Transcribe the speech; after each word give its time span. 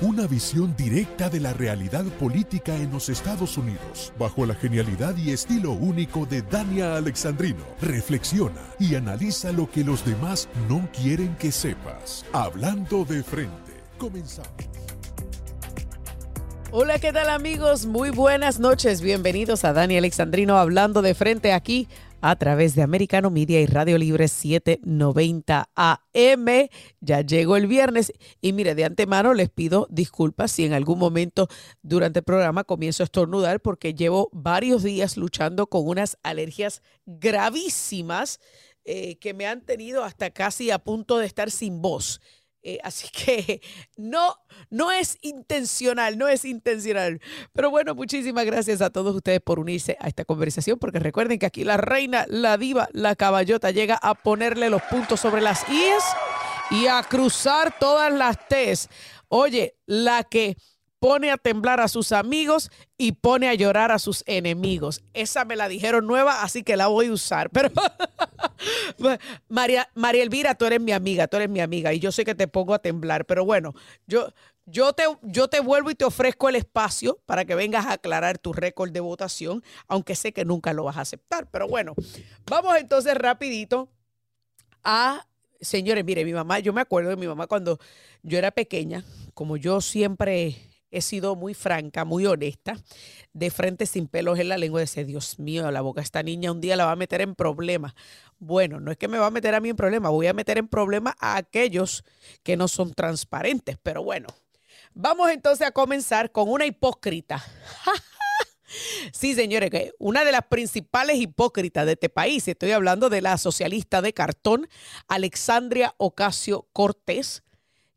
Una 0.00 0.26
visión 0.26 0.76
directa 0.76 1.30
de 1.30 1.40
la 1.40 1.54
realidad 1.54 2.04
política 2.20 2.76
en 2.76 2.90
los 2.90 3.08
Estados 3.08 3.56
Unidos, 3.56 4.12
bajo 4.18 4.44
la 4.44 4.54
genialidad 4.54 5.16
y 5.16 5.30
estilo 5.30 5.72
único 5.72 6.26
de 6.26 6.42
Dania 6.42 6.96
Alexandrino. 6.96 7.64
Reflexiona 7.80 8.60
y 8.78 8.96
analiza 8.96 9.50
lo 9.50 9.70
que 9.70 9.82
los 9.82 10.04
demás 10.04 10.46
no 10.68 10.86
quieren 10.92 11.34
que 11.36 11.50
sepas. 11.50 12.26
Hablando 12.32 13.06
de 13.06 13.22
frente. 13.22 13.72
Comenzamos. 13.96 14.50
Hola, 16.70 16.98
¿qué 16.98 17.12
tal 17.12 17.30
amigos? 17.30 17.86
Muy 17.86 18.10
buenas 18.10 18.58
noches. 18.58 19.00
Bienvenidos 19.00 19.64
a 19.64 19.72
Dani 19.72 19.96
Alexandrino 19.96 20.58
hablando 20.58 21.02
de 21.02 21.14
frente 21.14 21.52
aquí 21.52 21.88
a 22.26 22.36
través 22.36 22.74
de 22.74 22.80
Americano 22.80 23.30
Media 23.30 23.60
y 23.60 23.66
Radio 23.66 23.98
Libre 23.98 24.28
790 24.28 25.68
AM. 25.74 26.46
Ya 27.00 27.20
llegó 27.20 27.58
el 27.58 27.66
viernes 27.66 28.14
y 28.40 28.54
mire, 28.54 28.74
de 28.74 28.86
antemano 28.86 29.34
les 29.34 29.50
pido 29.50 29.86
disculpas 29.90 30.50
si 30.50 30.64
en 30.64 30.72
algún 30.72 30.98
momento 30.98 31.48
durante 31.82 32.20
el 32.20 32.24
programa 32.24 32.64
comienzo 32.64 33.02
a 33.02 33.04
estornudar 33.04 33.60
porque 33.60 33.92
llevo 33.92 34.30
varios 34.32 34.82
días 34.82 35.18
luchando 35.18 35.66
con 35.66 35.86
unas 35.86 36.16
alergias 36.22 36.80
gravísimas 37.04 38.40
eh, 38.86 39.16
que 39.16 39.34
me 39.34 39.46
han 39.46 39.60
tenido 39.60 40.02
hasta 40.02 40.30
casi 40.30 40.70
a 40.70 40.78
punto 40.78 41.18
de 41.18 41.26
estar 41.26 41.50
sin 41.50 41.82
voz. 41.82 42.22
Eh, 42.66 42.78
así 42.82 43.08
que 43.10 43.60
no, 43.96 44.36
no 44.70 44.90
es 44.90 45.18
intencional, 45.20 46.16
no 46.16 46.28
es 46.28 46.46
intencional. 46.46 47.20
Pero 47.52 47.70
bueno, 47.70 47.94
muchísimas 47.94 48.46
gracias 48.46 48.80
a 48.80 48.88
todos 48.88 49.14
ustedes 49.14 49.40
por 49.40 49.58
unirse 49.58 49.98
a 50.00 50.08
esta 50.08 50.24
conversación, 50.24 50.78
porque 50.78 50.98
recuerden 50.98 51.38
que 51.38 51.46
aquí 51.46 51.62
la 51.62 51.76
reina, 51.76 52.24
la 52.28 52.56
diva, 52.56 52.88
la 52.92 53.14
caballota 53.16 53.70
llega 53.70 53.98
a 54.02 54.14
ponerle 54.14 54.70
los 54.70 54.82
puntos 54.82 55.20
sobre 55.20 55.42
las 55.42 55.68
IES 55.68 56.04
y 56.70 56.86
a 56.86 57.02
cruzar 57.02 57.78
todas 57.78 58.10
las 58.10 58.48
T's. 58.48 58.88
Oye, 59.28 59.76
la 59.84 60.24
que 60.24 60.56
pone 61.04 61.30
a 61.30 61.36
temblar 61.36 61.80
a 61.80 61.88
sus 61.88 62.12
amigos 62.12 62.70
y 62.96 63.12
pone 63.12 63.50
a 63.50 63.52
llorar 63.52 63.92
a 63.92 63.98
sus 63.98 64.24
enemigos. 64.24 65.02
Esa 65.12 65.44
me 65.44 65.54
la 65.54 65.68
dijeron 65.68 66.06
nueva, 66.06 66.42
así 66.42 66.62
que 66.62 66.78
la 66.78 66.86
voy 66.86 67.08
a 67.08 67.12
usar. 67.12 67.50
Pero 67.50 67.68
María, 69.50 69.86
María 69.92 70.22
Elvira, 70.22 70.54
tú 70.54 70.64
eres 70.64 70.80
mi 70.80 70.92
amiga, 70.92 71.28
tú 71.28 71.36
eres 71.36 71.50
mi 71.50 71.60
amiga 71.60 71.92
y 71.92 72.00
yo 72.00 72.10
sé 72.10 72.24
que 72.24 72.34
te 72.34 72.48
pongo 72.48 72.72
a 72.72 72.78
temblar, 72.78 73.26
pero 73.26 73.44
bueno, 73.44 73.74
yo, 74.06 74.32
yo, 74.64 74.94
te, 74.94 75.02
yo 75.20 75.48
te 75.48 75.60
vuelvo 75.60 75.90
y 75.90 75.94
te 75.94 76.06
ofrezco 76.06 76.48
el 76.48 76.56
espacio 76.56 77.18
para 77.26 77.44
que 77.44 77.54
vengas 77.54 77.84
a 77.84 77.92
aclarar 77.92 78.38
tu 78.38 78.54
récord 78.54 78.90
de 78.90 79.00
votación, 79.00 79.62
aunque 79.86 80.16
sé 80.16 80.32
que 80.32 80.46
nunca 80.46 80.72
lo 80.72 80.84
vas 80.84 80.96
a 80.96 81.02
aceptar. 81.02 81.50
Pero 81.50 81.68
bueno, 81.68 81.92
vamos 82.46 82.78
entonces 82.78 83.14
rapidito 83.14 83.90
a 84.82 85.26
señores, 85.60 86.02
mire, 86.02 86.24
mi 86.24 86.32
mamá, 86.32 86.60
yo 86.60 86.72
me 86.72 86.80
acuerdo 86.80 87.10
de 87.10 87.16
mi 87.16 87.26
mamá 87.26 87.46
cuando 87.46 87.78
yo 88.22 88.38
era 88.38 88.52
pequeña, 88.52 89.04
como 89.34 89.58
yo 89.58 89.82
siempre 89.82 90.73
he 90.94 91.02
sido 91.02 91.34
muy 91.34 91.54
franca, 91.54 92.04
muy 92.04 92.24
honesta, 92.26 92.78
de 93.32 93.50
frente 93.50 93.84
sin 93.84 94.06
pelos 94.06 94.38
en 94.38 94.48
la 94.48 94.56
lengua, 94.56 94.80
decía, 94.80 95.04
Dios 95.04 95.38
mío, 95.38 95.68
la 95.70 95.80
boca 95.80 96.00
esta 96.00 96.22
niña 96.22 96.52
un 96.52 96.60
día 96.60 96.76
la 96.76 96.86
va 96.86 96.92
a 96.92 96.96
meter 96.96 97.20
en 97.20 97.34
problemas. 97.34 97.94
Bueno, 98.38 98.78
no 98.78 98.92
es 98.92 98.96
que 98.96 99.08
me 99.08 99.18
va 99.18 99.26
a 99.26 99.30
meter 99.30 99.54
a 99.54 99.60
mí 99.60 99.70
en 99.70 99.76
problemas, 99.76 100.12
voy 100.12 100.28
a 100.28 100.32
meter 100.32 100.56
en 100.58 100.68
problemas 100.68 101.14
a 101.18 101.36
aquellos 101.36 102.04
que 102.42 102.56
no 102.56 102.68
son 102.68 102.94
transparentes, 102.94 103.76
pero 103.82 104.04
bueno. 104.04 104.28
Vamos 104.94 105.30
entonces 105.30 105.66
a 105.66 105.72
comenzar 105.72 106.30
con 106.30 106.48
una 106.48 106.64
hipócrita. 106.64 107.44
Sí, 109.12 109.34
señores, 109.34 109.70
una 109.98 110.24
de 110.24 110.32
las 110.32 110.46
principales 110.46 111.18
hipócritas 111.18 111.86
de 111.86 111.92
este 111.92 112.08
país, 112.08 112.48
estoy 112.48 112.72
hablando 112.72 113.08
de 113.08 113.20
la 113.20 113.38
socialista 113.38 114.02
de 114.02 114.12
cartón, 114.12 114.68
Alexandria 115.06 115.94
Ocasio 115.96 116.66
Cortés, 116.72 117.44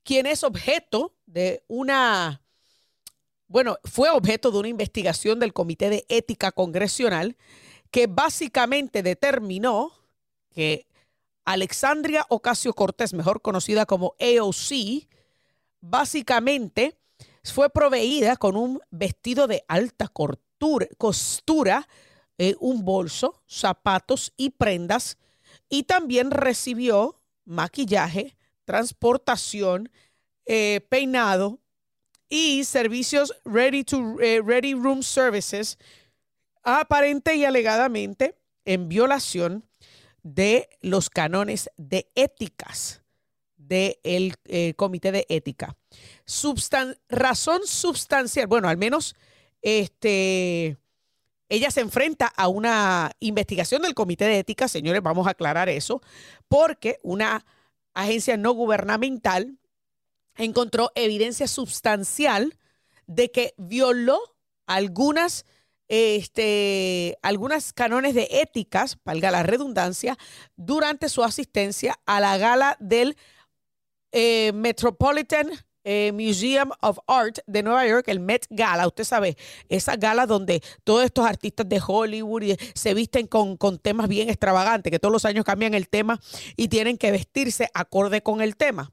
quien 0.03 0.27
es 0.27 0.43
objeto 0.43 1.15
de 1.25 1.63
una 1.67 2.41
bueno, 3.47 3.77
fue 3.83 4.09
objeto 4.09 4.51
de 4.51 4.59
una 4.59 4.67
investigación 4.67 5.39
del 5.39 5.53
Comité 5.53 5.89
de 5.89 6.05
Ética 6.09 6.51
Congresional 6.51 7.37
que 7.91 8.07
básicamente 8.07 9.03
determinó 9.03 9.93
que 10.51 10.87
Alexandria 11.45 12.25
Ocasio 12.29 12.73
Cortés, 12.73 13.13
mejor 13.13 13.41
conocida 13.41 13.85
como 13.85 14.15
AOC, 14.19 15.07
básicamente 15.79 16.97
fue 17.43 17.69
proveída 17.69 18.35
con 18.35 18.57
un 18.57 18.81
vestido 18.91 19.47
de 19.47 19.63
alta 19.69 20.09
costura, 20.09 21.87
eh, 22.37 22.55
un 22.59 22.83
bolso, 22.83 23.41
zapatos 23.47 24.33
y 24.35 24.49
prendas, 24.49 25.17
y 25.69 25.83
también 25.83 26.31
recibió 26.31 27.21
maquillaje, 27.45 28.35
transportación, 28.65 29.89
eh, 30.45 30.81
peinado, 30.89 31.59
y 32.29 32.63
servicios 32.63 33.33
Ready, 33.45 33.83
to, 33.83 34.19
eh, 34.21 34.41
ready 34.43 34.73
Room 34.73 35.03
Services, 35.03 35.77
aparente 36.63 37.35
y 37.35 37.45
alegadamente 37.45 38.35
en 38.65 38.89
violación 38.89 39.63
de 40.23 40.69
los 40.81 41.09
cánones 41.09 41.69
de 41.77 42.09
éticas 42.15 43.01
del 43.55 44.35
eh, 44.45 44.73
Comité 44.75 45.11
de 45.11 45.25
Ética. 45.29 45.75
razón 47.09 47.61
sustancial, 47.65 48.47
bueno, 48.47 48.69
al 48.69 48.77
menos 48.77 49.15
este, 49.61 50.77
ella 51.49 51.71
se 51.71 51.81
enfrenta 51.81 52.27
a 52.27 52.47
una 52.47 53.11
investigación 53.19 53.81
del 53.81 53.93
Comité 53.93 54.25
de 54.25 54.39
Ética, 54.39 54.67
señores, 54.67 55.01
vamos 55.01 55.27
a 55.27 55.31
aclarar 55.31 55.69
eso, 55.69 56.01
porque 56.47 56.99
una 57.03 57.45
agencia 57.93 58.37
no 58.37 58.51
gubernamental 58.51 59.57
encontró 60.37 60.91
evidencia 60.95 61.47
sustancial 61.47 62.55
de 63.07 63.31
que 63.31 63.53
violó 63.57 64.19
algunas, 64.65 65.45
este, 65.87 67.17
algunas 67.21 67.73
canones 67.73 68.13
de 68.13 68.27
éticas, 68.31 68.97
valga 69.03 69.31
la 69.31 69.43
redundancia, 69.43 70.17
durante 70.55 71.09
su 71.09 71.23
asistencia 71.23 71.99
a 72.05 72.19
la 72.19 72.37
gala 72.37 72.77
del 72.79 73.17
eh, 74.11 74.51
Metropolitan 74.53 75.51
eh, 75.89 76.11
Museum 76.11 76.69
of 76.81 76.99
Art 77.07 77.39
de 77.47 77.63
Nueva 77.63 77.87
York, 77.87 78.09
el 78.09 78.19
Met 78.19 78.45
Gala. 78.49 78.87
Usted 78.87 79.05
sabe, 79.05 79.37
esa 79.69 79.95
gala 79.95 80.25
donde 80.25 80.61
todos 80.83 81.05
estos 81.05 81.25
artistas 81.25 81.69
de 81.69 81.81
Hollywood 81.85 82.57
se 82.73 82.93
visten 82.93 83.25
con, 83.25 83.55
con 83.55 83.79
temas 83.79 84.09
bien 84.09 84.27
extravagantes, 84.27 84.91
que 84.91 84.99
todos 84.99 85.13
los 85.13 85.23
años 85.23 85.45
cambian 85.45 85.73
el 85.73 85.87
tema 85.87 86.19
y 86.57 86.67
tienen 86.67 86.97
que 86.97 87.11
vestirse 87.11 87.69
acorde 87.73 88.21
con 88.21 88.41
el 88.41 88.57
tema. 88.57 88.91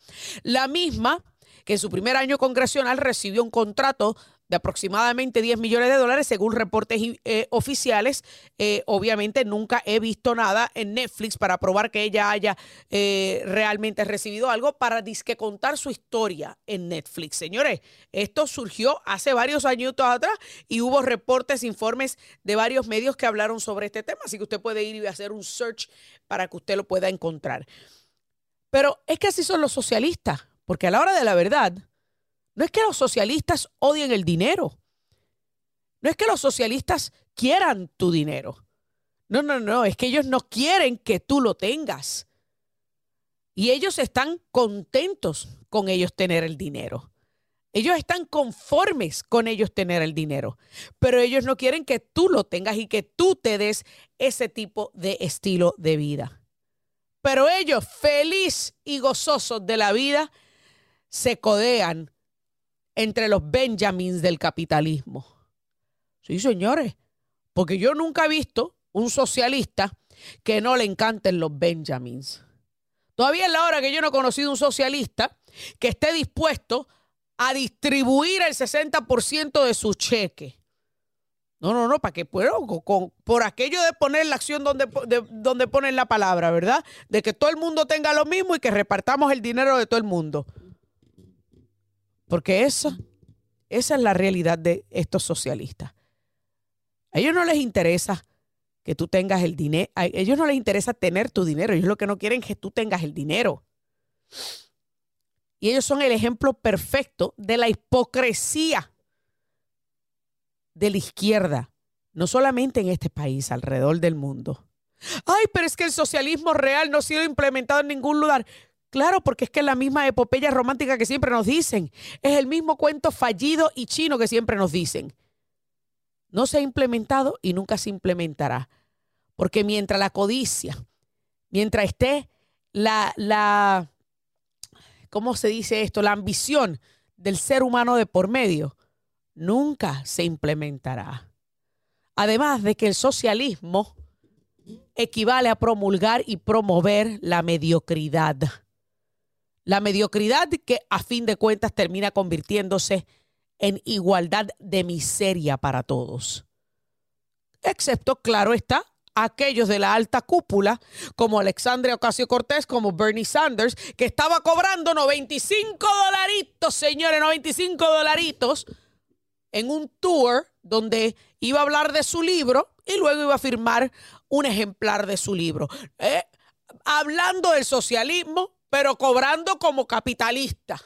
La 0.42 0.66
misma 0.66 1.22
que 1.68 1.74
en 1.74 1.78
su 1.78 1.90
primer 1.90 2.16
año 2.16 2.38
congresional 2.38 2.96
recibió 2.96 3.44
un 3.44 3.50
contrato 3.50 4.16
de 4.48 4.56
aproximadamente 4.56 5.42
10 5.42 5.58
millones 5.58 5.90
de 5.90 5.96
dólares, 5.96 6.26
según 6.26 6.54
reportes 6.54 6.98
eh, 7.26 7.46
oficiales. 7.50 8.24
Eh, 8.56 8.82
obviamente 8.86 9.44
nunca 9.44 9.82
he 9.84 10.00
visto 10.00 10.34
nada 10.34 10.70
en 10.74 10.94
Netflix 10.94 11.36
para 11.36 11.58
probar 11.58 11.90
que 11.90 12.04
ella 12.04 12.30
haya 12.30 12.56
eh, 12.88 13.42
realmente 13.44 14.02
recibido 14.04 14.48
algo 14.48 14.78
para 14.78 15.02
disque 15.02 15.36
contar 15.36 15.76
su 15.76 15.90
historia 15.90 16.56
en 16.66 16.88
Netflix. 16.88 17.36
Señores, 17.36 17.82
esto 18.12 18.46
surgió 18.46 19.02
hace 19.04 19.34
varios 19.34 19.66
años 19.66 19.92
atrás 19.98 20.38
y 20.68 20.80
hubo 20.80 21.02
reportes, 21.02 21.64
informes 21.64 22.16
de 22.44 22.56
varios 22.56 22.86
medios 22.86 23.14
que 23.14 23.26
hablaron 23.26 23.60
sobre 23.60 23.84
este 23.84 24.02
tema, 24.02 24.20
así 24.24 24.38
que 24.38 24.44
usted 24.44 24.62
puede 24.62 24.84
ir 24.84 24.96
y 24.96 25.06
hacer 25.06 25.32
un 25.32 25.44
search 25.44 25.90
para 26.28 26.48
que 26.48 26.56
usted 26.56 26.76
lo 26.76 26.84
pueda 26.84 27.10
encontrar. 27.10 27.66
Pero 28.70 29.02
es 29.06 29.18
que 29.18 29.28
así 29.28 29.44
son 29.44 29.60
los 29.60 29.72
socialistas. 29.72 30.47
Porque 30.68 30.86
a 30.86 30.90
la 30.90 31.00
hora 31.00 31.18
de 31.18 31.24
la 31.24 31.34
verdad, 31.34 31.72
no 32.54 32.62
es 32.62 32.70
que 32.70 32.82
los 32.82 32.94
socialistas 32.94 33.70
odien 33.78 34.12
el 34.12 34.24
dinero. 34.24 34.78
No 36.02 36.10
es 36.10 36.16
que 36.16 36.26
los 36.26 36.42
socialistas 36.42 37.10
quieran 37.34 37.90
tu 37.96 38.10
dinero. 38.10 38.66
No, 39.28 39.42
no, 39.42 39.60
no, 39.60 39.86
es 39.86 39.96
que 39.96 40.08
ellos 40.08 40.26
no 40.26 40.40
quieren 40.40 40.98
que 40.98 41.20
tú 41.20 41.40
lo 41.40 41.54
tengas. 41.54 42.26
Y 43.54 43.70
ellos 43.70 43.98
están 43.98 44.42
contentos 44.50 45.48
con 45.70 45.88
ellos 45.88 46.12
tener 46.14 46.44
el 46.44 46.58
dinero. 46.58 47.12
Ellos 47.72 47.96
están 47.96 48.26
conformes 48.26 49.22
con 49.22 49.48
ellos 49.48 49.72
tener 49.72 50.02
el 50.02 50.12
dinero, 50.12 50.58
pero 50.98 51.18
ellos 51.18 51.46
no 51.46 51.56
quieren 51.56 51.86
que 51.86 51.98
tú 51.98 52.28
lo 52.28 52.44
tengas 52.44 52.76
y 52.76 52.88
que 52.88 53.02
tú 53.02 53.36
te 53.36 53.56
des 53.56 53.84
ese 54.18 54.50
tipo 54.50 54.90
de 54.92 55.16
estilo 55.20 55.74
de 55.78 55.96
vida. 55.96 56.42
Pero 57.22 57.48
ellos, 57.48 57.88
feliz 57.88 58.74
y 58.84 58.98
gozosos 58.98 59.64
de 59.64 59.78
la 59.78 59.92
vida, 59.92 60.30
se 61.08 61.38
codean 61.40 62.10
entre 62.94 63.28
los 63.28 63.48
Benjamins 63.50 64.22
del 64.22 64.38
capitalismo. 64.38 65.26
Sí, 66.20 66.40
señores, 66.40 66.96
porque 67.52 67.78
yo 67.78 67.94
nunca 67.94 68.24
he 68.24 68.28
visto 68.28 68.76
un 68.92 69.10
socialista 69.10 69.96
que 70.42 70.60
no 70.60 70.76
le 70.76 70.84
encanten 70.84 71.38
los 71.38 71.56
Benjamins. 71.56 72.44
Todavía 73.14 73.46
es 73.46 73.52
la 73.52 73.64
hora 73.64 73.80
que 73.80 73.92
yo 73.92 74.00
no 74.00 74.08
he 74.08 74.12
conocido 74.12 74.50
un 74.50 74.56
socialista 74.56 75.36
que 75.78 75.88
esté 75.88 76.12
dispuesto 76.12 76.88
a 77.36 77.54
distribuir 77.54 78.42
el 78.42 78.54
60% 78.54 79.64
de 79.64 79.74
su 79.74 79.94
cheque. 79.94 80.58
No, 81.60 81.72
no, 81.72 81.88
no, 81.88 81.98
para 81.98 82.12
que 82.12 82.24
con, 82.24 83.12
por 83.24 83.42
aquello 83.42 83.82
de 83.82 83.92
poner 83.92 84.26
la 84.26 84.36
acción 84.36 84.62
donde, 84.62 84.86
donde 85.30 85.66
ponen 85.66 85.96
la 85.96 86.06
palabra, 86.06 86.52
¿verdad? 86.52 86.84
De 87.08 87.22
que 87.22 87.32
todo 87.32 87.50
el 87.50 87.56
mundo 87.56 87.86
tenga 87.86 88.12
lo 88.12 88.24
mismo 88.24 88.54
y 88.54 88.60
que 88.60 88.70
repartamos 88.70 89.32
el 89.32 89.42
dinero 89.42 89.76
de 89.76 89.86
todo 89.86 89.98
el 89.98 90.04
mundo. 90.04 90.46
Porque 92.28 92.64
esa, 92.64 92.96
es 93.68 93.90
la 93.90 94.14
realidad 94.14 94.58
de 94.58 94.84
estos 94.90 95.22
socialistas. 95.22 95.94
A 97.12 97.18
ellos 97.18 97.34
no 97.34 97.44
les 97.44 97.56
interesa 97.56 98.24
que 98.82 98.94
tú 98.94 99.08
tengas 99.08 99.42
el 99.42 99.56
dinero. 99.56 99.90
A 99.94 100.06
ellos 100.06 100.38
no 100.38 100.46
les 100.46 100.56
interesa 100.56 100.94
tener 100.94 101.30
tu 101.30 101.44
dinero. 101.44 101.72
Ellos 101.72 101.88
lo 101.88 101.96
que 101.96 102.06
no 102.06 102.18
quieren 102.18 102.40
es 102.40 102.46
que 102.46 102.56
tú 102.56 102.70
tengas 102.70 103.02
el 103.02 103.14
dinero. 103.14 103.64
Y 105.60 105.70
ellos 105.70 105.84
son 105.84 106.02
el 106.02 106.12
ejemplo 106.12 106.54
perfecto 106.54 107.34
de 107.36 107.56
la 107.56 107.68
hipocresía 107.68 108.92
de 110.74 110.90
la 110.90 110.96
izquierda, 110.96 111.70
no 112.12 112.26
solamente 112.28 112.80
en 112.80 112.88
este 112.88 113.10
país, 113.10 113.50
alrededor 113.50 113.98
del 113.98 114.14
mundo. 114.14 114.64
Ay, 115.26 115.46
pero 115.52 115.66
es 115.66 115.76
que 115.76 115.84
el 115.84 115.92
socialismo 115.92 116.54
real 116.54 116.90
no 116.90 116.98
ha 116.98 117.02
sido 117.02 117.24
implementado 117.24 117.80
en 117.80 117.88
ningún 117.88 118.20
lugar. 118.20 118.46
Claro, 118.90 119.20
porque 119.20 119.44
es 119.44 119.50
que 119.50 119.60
es 119.60 119.66
la 119.66 119.74
misma 119.74 120.06
epopeya 120.06 120.50
romántica 120.50 120.96
que 120.96 121.04
siempre 121.04 121.30
nos 121.30 121.46
dicen. 121.46 121.90
Es 122.22 122.38
el 122.38 122.46
mismo 122.46 122.76
cuento 122.76 123.10
fallido 123.10 123.70
y 123.74 123.86
chino 123.86 124.18
que 124.18 124.28
siempre 124.28 124.56
nos 124.56 124.72
dicen. 124.72 125.12
No 126.30 126.46
se 126.46 126.58
ha 126.58 126.60
implementado 126.60 127.38
y 127.42 127.52
nunca 127.52 127.76
se 127.76 127.90
implementará. 127.90 128.68
Porque 129.36 129.62
mientras 129.62 130.00
la 130.00 130.10
codicia, 130.10 130.86
mientras 131.50 131.84
esté 131.84 132.28
la, 132.72 133.12
la, 133.16 133.90
¿cómo 135.10 135.36
se 135.36 135.48
dice 135.48 135.82
esto? 135.82 136.00
La 136.02 136.12
ambición 136.12 136.80
del 137.16 137.36
ser 137.36 137.62
humano 137.62 137.96
de 137.96 138.06
por 138.06 138.28
medio, 138.28 138.76
nunca 139.34 140.04
se 140.06 140.24
implementará. 140.24 141.30
Además 142.16 142.62
de 142.62 142.74
que 142.74 142.86
el 142.86 142.94
socialismo 142.94 143.94
equivale 144.94 145.48
a 145.48 145.56
promulgar 145.56 146.24
y 146.26 146.38
promover 146.38 147.18
la 147.22 147.42
mediocridad 147.42 148.36
la 149.68 149.80
mediocridad 149.80 150.48
que 150.64 150.80
a 150.88 151.02
fin 151.02 151.26
de 151.26 151.36
cuentas 151.36 151.74
termina 151.74 152.10
convirtiéndose 152.10 153.06
en 153.58 153.82
igualdad 153.84 154.48
de 154.58 154.82
miseria 154.82 155.58
para 155.58 155.82
todos. 155.82 156.46
Excepto, 157.62 158.16
claro 158.16 158.54
está, 158.54 158.82
aquellos 159.14 159.68
de 159.68 159.78
la 159.78 159.92
alta 159.92 160.22
cúpula, 160.22 160.80
como 161.16 161.38
Alexandria 161.38 161.96
Ocasio 161.96 162.26
Cortés, 162.26 162.64
como 162.64 162.92
Bernie 162.92 163.26
Sanders, 163.26 163.74
que 163.94 164.06
estaba 164.06 164.40
cobrando 164.40 164.94
95 164.94 165.86
dolaritos, 165.86 166.74
señores, 166.74 167.20
95 167.20 167.84
dolaritos, 167.84 168.64
en 169.52 169.70
un 169.70 169.92
tour 170.00 170.46
donde 170.62 171.14
iba 171.40 171.58
a 171.58 171.62
hablar 171.64 171.92
de 171.92 172.04
su 172.04 172.22
libro 172.22 172.72
y 172.86 172.96
luego 172.96 173.20
iba 173.20 173.34
a 173.34 173.38
firmar 173.38 173.92
un 174.28 174.46
ejemplar 174.46 175.06
de 175.06 175.18
su 175.18 175.34
libro. 175.34 175.68
Eh, 175.98 176.24
hablando 176.86 177.50
del 177.50 177.66
socialismo, 177.66 178.57
pero 178.70 178.96
cobrando 178.96 179.58
como 179.58 179.86
capitalista. 179.86 180.80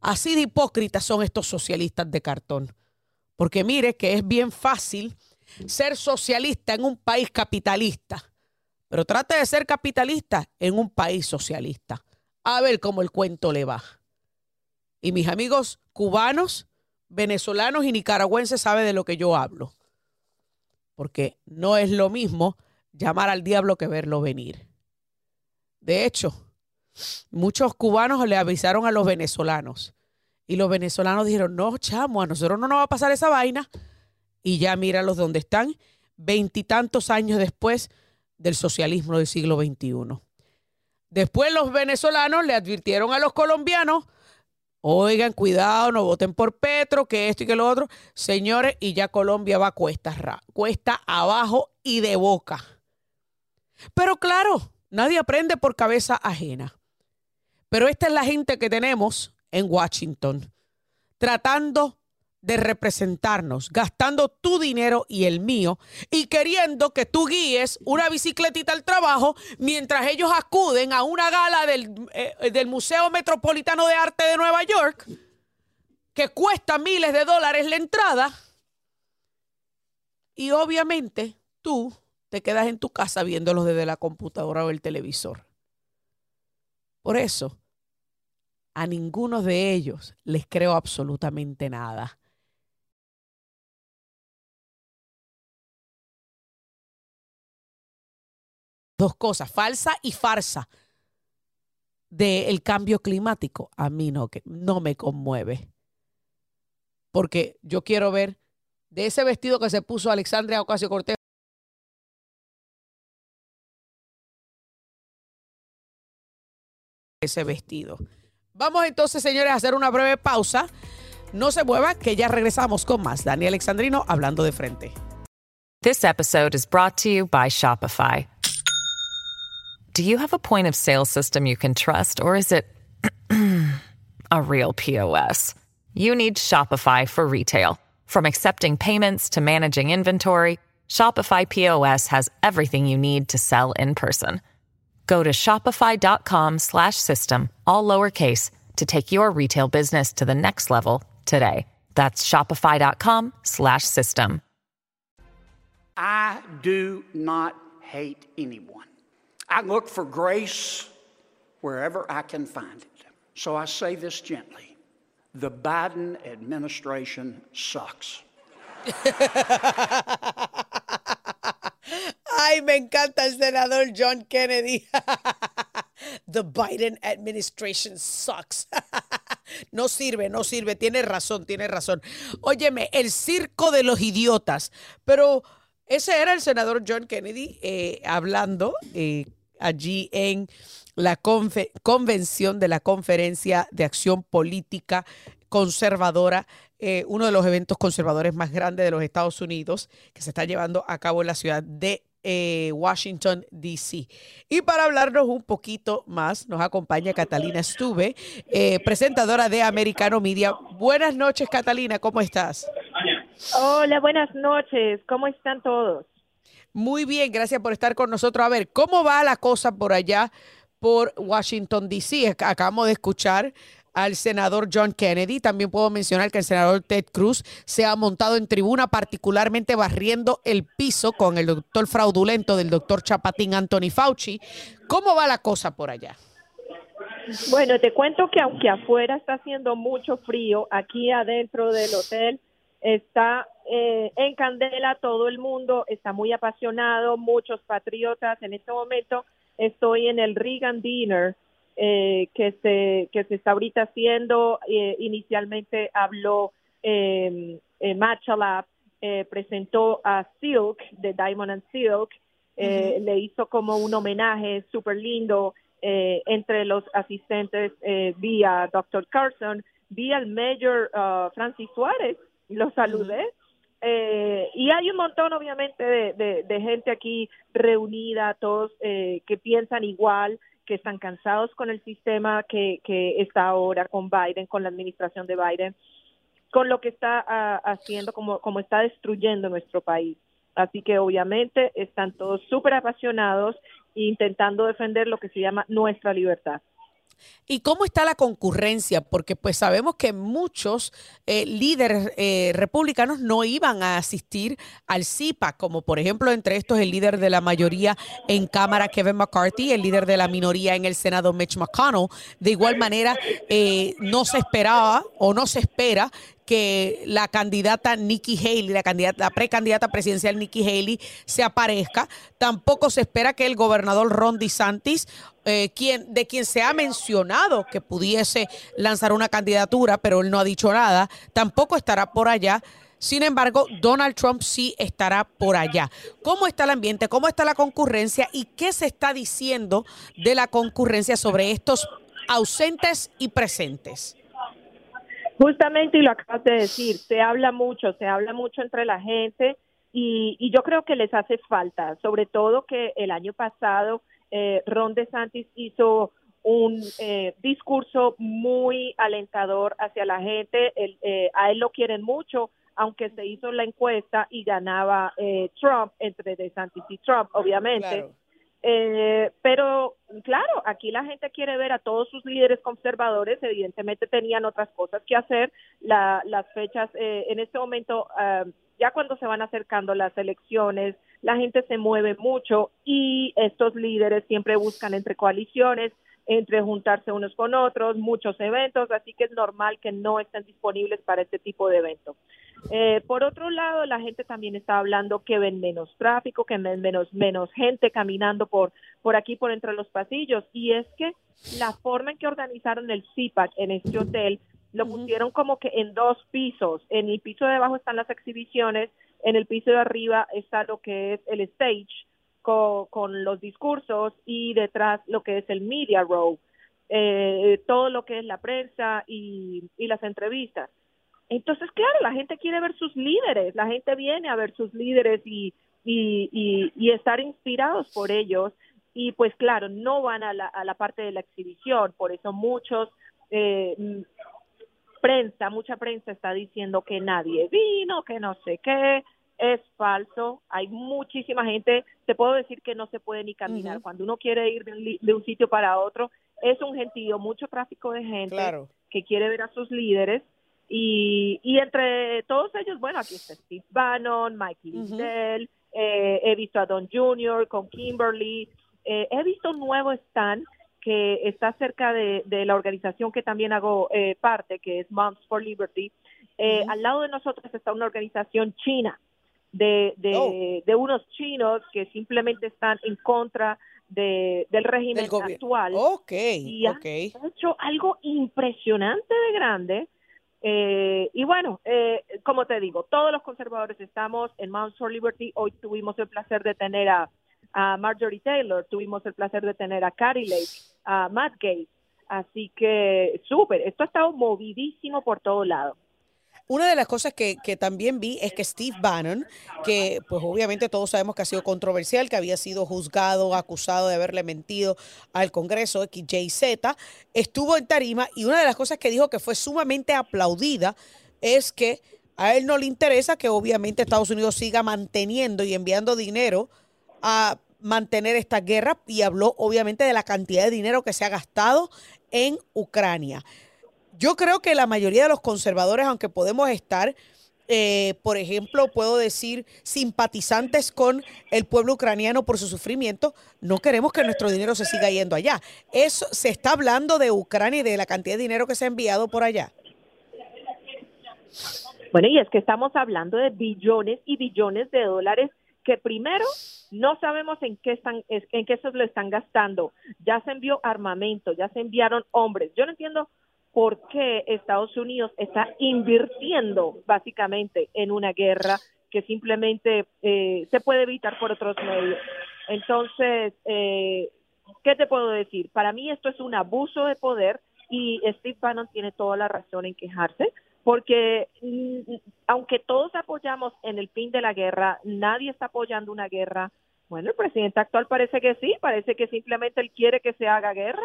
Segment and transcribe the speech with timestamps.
[0.00, 2.74] Así de hipócritas son estos socialistas de cartón.
[3.36, 5.16] Porque mire que es bien fácil
[5.66, 8.32] ser socialista en un país capitalista,
[8.88, 12.04] pero trate de ser capitalista en un país socialista.
[12.44, 13.82] A ver cómo el cuento le va.
[15.00, 16.66] Y mis amigos cubanos,
[17.08, 19.72] venezolanos y nicaragüenses saben de lo que yo hablo.
[20.94, 22.56] Porque no es lo mismo
[22.92, 24.66] llamar al diablo que verlo venir.
[25.80, 26.47] De hecho,
[27.30, 29.94] Muchos cubanos le avisaron a los venezolanos
[30.48, 33.70] y los venezolanos dijeron, no, chamo, a nosotros no nos va a pasar esa vaina.
[34.42, 35.76] Y ya míralos donde están,
[36.16, 37.90] veintitantos años después
[38.38, 40.20] del socialismo del siglo XXI.
[41.10, 44.06] Después los venezolanos le advirtieron a los colombianos,
[44.80, 47.88] oigan, cuidado, no voten por Petro, que esto y que lo otro.
[48.14, 52.64] Señores, y ya Colombia va cuesta, cuesta abajo y de boca.
[53.92, 56.77] Pero claro, nadie aprende por cabeza ajena.
[57.68, 60.52] Pero esta es la gente que tenemos en Washington,
[61.18, 61.98] tratando
[62.40, 65.78] de representarnos, gastando tu dinero y el mío
[66.10, 71.66] y queriendo que tú guíes una bicicletita al trabajo mientras ellos acuden a una gala
[71.66, 75.08] del, eh, del Museo Metropolitano de Arte de Nueva York
[76.14, 78.32] que cuesta miles de dólares la entrada
[80.36, 81.92] y obviamente tú
[82.28, 85.47] te quedas en tu casa viéndolos desde la computadora o el televisor.
[87.02, 87.58] Por eso,
[88.74, 92.18] a ninguno de ellos les creo absolutamente nada.
[98.96, 100.68] Dos cosas, falsa y farsa
[102.10, 103.70] del cambio climático.
[103.76, 105.72] A mí no, que no me conmueve.
[107.10, 108.38] Porque yo quiero ver
[108.90, 111.17] de ese vestido que se puso Alexandria Ocasio Cortés
[117.20, 117.98] ese vestido.
[118.54, 120.66] Vamos entonces, señores, a hacer una breve pausa.
[121.32, 123.24] No se mueva, que ya regresamos con más.
[123.24, 124.92] Dani Alexandrino hablando de frente.
[125.82, 128.26] This episode is brought to you by Shopify.
[129.94, 132.66] Do you have a point of sale system you can trust, or is it
[134.30, 135.54] a real POS?
[135.94, 137.78] You need Shopify for retail.
[138.06, 140.58] From accepting payments to managing inventory,
[140.88, 144.40] Shopify POS has everything you need to sell in person.
[145.08, 150.70] Go to shopify.com slash system, all lowercase, to take your retail business to the next
[150.70, 151.66] level today.
[151.96, 154.42] That's shopify.com slash system.
[155.96, 158.86] I do not hate anyone.
[159.48, 160.88] I look for grace
[161.62, 162.88] wherever I can find it.
[163.34, 164.76] So I say this gently
[165.34, 168.22] the Biden administration sucks.
[172.38, 174.86] Ay, me encanta el senador John Kennedy.
[176.30, 178.68] The Biden administration sucks.
[179.72, 180.76] No sirve, no sirve.
[180.76, 182.02] Tiene razón, tiene razón.
[182.42, 184.70] Óyeme, el circo de los idiotas.
[185.06, 185.42] Pero
[185.86, 189.24] ese era el senador John Kennedy eh, hablando eh,
[189.58, 190.48] allí en
[190.96, 195.06] la convención de la Conferencia de Acción Política
[195.48, 196.46] Conservadora
[196.78, 200.44] eh, uno de los eventos conservadores más grandes de los Estados Unidos que se está
[200.44, 204.08] llevando a cabo en la ciudad de eh, Washington, D.C.
[204.48, 208.16] Y para hablarnos un poquito más, nos acompaña Catalina Stuve,
[208.48, 210.52] eh, presentadora de Americano Media.
[210.78, 212.70] Buenas noches, Catalina, ¿cómo estás?
[213.56, 216.04] Hola, buenas noches, ¿cómo están todos?
[216.72, 218.44] Muy bien, gracias por estar con nosotros.
[218.44, 220.30] A ver, ¿cómo va la cosa por allá,
[220.80, 222.36] por Washington, D.C.?
[222.40, 223.54] Acabamos de escuchar
[223.94, 225.40] al senador John Kennedy.
[225.40, 230.40] También puedo mencionar que el senador Ted Cruz se ha montado en tribuna, particularmente barriendo
[230.44, 234.40] el piso con el doctor fraudulento del doctor Chapatín Anthony Fauci.
[234.88, 236.16] ¿Cómo va la cosa por allá?
[237.50, 242.40] Bueno, te cuento que aunque afuera está haciendo mucho frío, aquí adentro del hotel
[242.80, 248.42] está eh, en candela todo el mundo, está muy apasionado, muchos patriotas.
[248.42, 249.26] En este momento
[249.58, 251.36] estoy en el Reagan Dinner
[251.80, 254.58] eh, que, se, que se está ahorita haciendo.
[254.68, 258.64] Eh, inicialmente habló eh, eh Machalab,
[259.00, 262.10] eh, presentó a Silk, de Diamond and Silk,
[262.56, 267.70] le hizo como un homenaje súper lindo entre los asistentes
[268.16, 269.06] vía Dr.
[269.06, 272.16] Carson, vía el Mayor uh, Francis Suárez,
[272.48, 273.24] lo saludé.
[273.80, 280.74] y hay un montón, obviamente, de, de, gente aquí reunida, todos que piensan igual, que
[280.74, 285.34] están cansados con el sistema que, que está ahora con Biden, con la administración de
[285.34, 285.74] Biden,
[286.52, 290.18] con lo que está ah, haciendo, como, como está destruyendo nuestro país.
[290.54, 293.56] Así que obviamente están todos súper apasionados
[293.94, 296.60] intentando defender lo que se llama nuestra libertad.
[297.46, 299.00] ¿Y cómo está la concurrencia?
[299.00, 300.92] Porque pues sabemos que muchos
[301.26, 306.78] eh, líderes eh, republicanos no iban a asistir al CIPA, como por ejemplo entre estos
[306.78, 307.96] el líder de la mayoría
[308.28, 312.08] en Cámara, Kevin McCarthy, el líder de la minoría en el Senado, Mitch McConnell.
[312.38, 313.16] De igual manera,
[313.48, 316.10] eh, no se esperaba o no se espera
[316.48, 322.08] que la candidata Nikki Haley, la, candidata, precandidata presidencial Nikki Haley, se aparezca.
[322.38, 325.08] Tampoco se espera que el gobernador Ron DeSantis,
[325.44, 330.38] eh, quien, de quien se ha mencionado que pudiese lanzar una candidatura, pero él no
[330.38, 332.62] ha dicho nada, tampoco estará por allá.
[332.98, 335.90] Sin embargo, Donald Trump sí estará por allá.
[336.22, 337.10] ¿Cómo está el ambiente?
[337.10, 338.30] ¿Cómo está la concurrencia?
[338.32, 339.84] ¿Y qué se está diciendo
[340.16, 341.86] de la concurrencia sobre estos
[342.26, 344.17] ausentes y presentes?
[345.38, 349.56] Justamente, y lo acabas de decir, se habla mucho, se habla mucho entre la gente
[349.92, 354.62] y, y yo creo que les hace falta, sobre todo que el año pasado eh,
[354.66, 361.70] Ron DeSantis hizo un eh, discurso muy alentador hacia la gente, eh, a él lo
[361.70, 367.28] quieren mucho, aunque se hizo la encuesta y ganaba eh, Trump entre DeSantis y Trump,
[367.32, 368.06] obviamente.
[368.62, 374.44] Eh, pero claro, aquí la gente quiere ver a todos sus líderes conservadores, evidentemente tenían
[374.44, 375.52] otras cosas que hacer.
[375.80, 378.44] La, las fechas eh, en este momento, ah,
[378.78, 384.24] ya cuando se van acercando las elecciones, la gente se mueve mucho y estos líderes
[384.26, 385.92] siempre buscan entre coaliciones,
[386.28, 391.00] entre juntarse unos con otros, muchos eventos, así que es normal que no estén disponibles
[391.00, 392.16] para este tipo de eventos.
[392.70, 396.82] Eh, por otro lado, la gente también está hablando que ven menos tráfico, que ven
[396.82, 400.44] menos, menos gente caminando por, por aquí, por entre los pasillos.
[400.52, 401.12] Y es que
[401.58, 404.38] la forma en que organizaron el CIPAC en este hotel
[404.74, 406.82] lo pusieron como que en dos pisos.
[406.90, 408.90] En el piso de abajo están las exhibiciones,
[409.24, 412.07] en el piso de arriba está lo que es el stage
[412.90, 416.38] con, los discursos y detrás lo que es el media row,
[416.88, 420.70] eh, todo lo que es la prensa y, y las entrevistas.
[421.28, 425.20] Entonces, claro, la gente quiere ver sus líderes, la gente viene a ver sus líderes
[425.26, 425.52] y,
[425.84, 428.52] y, y, estar inspirados por ellos.
[428.94, 432.32] Y pues claro, no van a la, a la parte de la exhibición, por eso
[432.32, 432.88] muchos,
[433.30, 433.76] eh,
[435.02, 439.04] prensa, mucha prensa está diciendo que nadie vino, que no sé qué,
[439.38, 444.04] es falso, hay muchísima gente, te puedo decir que no se puede ni caminar, cuando
[444.04, 446.10] uno quiere ir de un, sitio para otro,
[446.42, 448.36] es un gentío, mucho tráfico de gente
[448.90, 450.22] que quiere ver a sus líderes.
[450.70, 456.60] Y, y entre todos ellos, bueno, aquí está Steve Bannon, Mike Lindell, eh, he visto
[456.60, 457.48] a Don Jr.
[457.48, 458.48] con Kimberly,
[458.84, 460.44] eh, he visto un nuevo stand
[460.80, 465.18] que está cerca de, de la organización que también hago eh, parte, que es Moms
[465.26, 465.92] for Liberty.
[466.38, 468.98] Eh, al lado de nosotros está una organización china
[469.52, 470.62] de, de, oh.
[470.64, 473.58] de unos chinos que simplemente están en contra
[473.88, 475.72] de, del régimen actual.
[475.74, 479.88] Okay, y ha hecho algo impresionante de grande
[480.40, 485.32] eh, y bueno, eh, como te digo, todos los conservadores estamos en Mount for Liberty.
[485.34, 487.10] Hoy tuvimos el placer de tener a,
[487.78, 491.66] Marjorie Taylor, tuvimos el placer de tener a Carrie Lake, a Matt Gates.
[492.06, 495.76] Así que súper, esto ha estado movidísimo por todos lados.
[496.50, 499.26] Una de las cosas que, también vi es que Steve Bannon,
[499.64, 503.96] que pues obviamente todos sabemos que ha sido controversial, que había sido juzgado, acusado de
[503.96, 504.78] haberle mentido
[505.12, 506.42] al Congreso XYZ,
[507.12, 510.74] estuvo en tarima y una de las cosas que dijo que fue sumamente aplaudida
[511.20, 511.82] es que
[512.16, 516.48] a él no le interesa que obviamente Estados Unidos siga manteniendo y enviando dinero
[517.02, 521.10] a mantener esta guerra y habló obviamente de la cantidad de dinero que se ha
[521.10, 521.68] gastado
[522.10, 523.22] en Ucrania.
[523.98, 526.94] Yo creo que la mayoría de los conservadores, aunque podemos estar,
[527.48, 533.92] eh, por ejemplo, puedo decir, simpatizantes con el pueblo ucraniano por su sufrimiento, no queremos
[533.92, 535.40] que nuestro dinero se siga yendo allá.
[535.72, 538.68] Eso se está hablando de Ucrania y de la cantidad de dinero que se ha
[538.68, 539.50] enviado por allá.
[541.92, 545.30] Bueno, y es que estamos hablando de billones y billones de dólares
[545.64, 546.24] que primero
[546.70, 549.72] no sabemos en qué están en qué se lo están gastando.
[550.04, 552.52] Ya se envió armamento, ya se enviaron hombres.
[552.56, 553.08] Yo no entiendo
[553.52, 558.56] por qué Estados Unidos está invirtiendo básicamente en una guerra
[558.90, 561.98] que simplemente eh, se puede evitar por otros medios.
[562.48, 564.08] Entonces, eh,
[564.64, 565.50] ¿qué te puedo decir?
[565.52, 569.66] Para mí esto es un abuso de poder y Steve Bannon tiene toda la razón
[569.66, 570.32] en quejarse
[570.64, 571.94] porque mm,
[572.26, 576.50] aunque todos apoyamos en el fin de la guerra, nadie está apoyando una guerra.
[576.88, 580.52] Bueno, el presidente actual parece que sí, parece que simplemente él quiere que se haga
[580.52, 580.84] guerra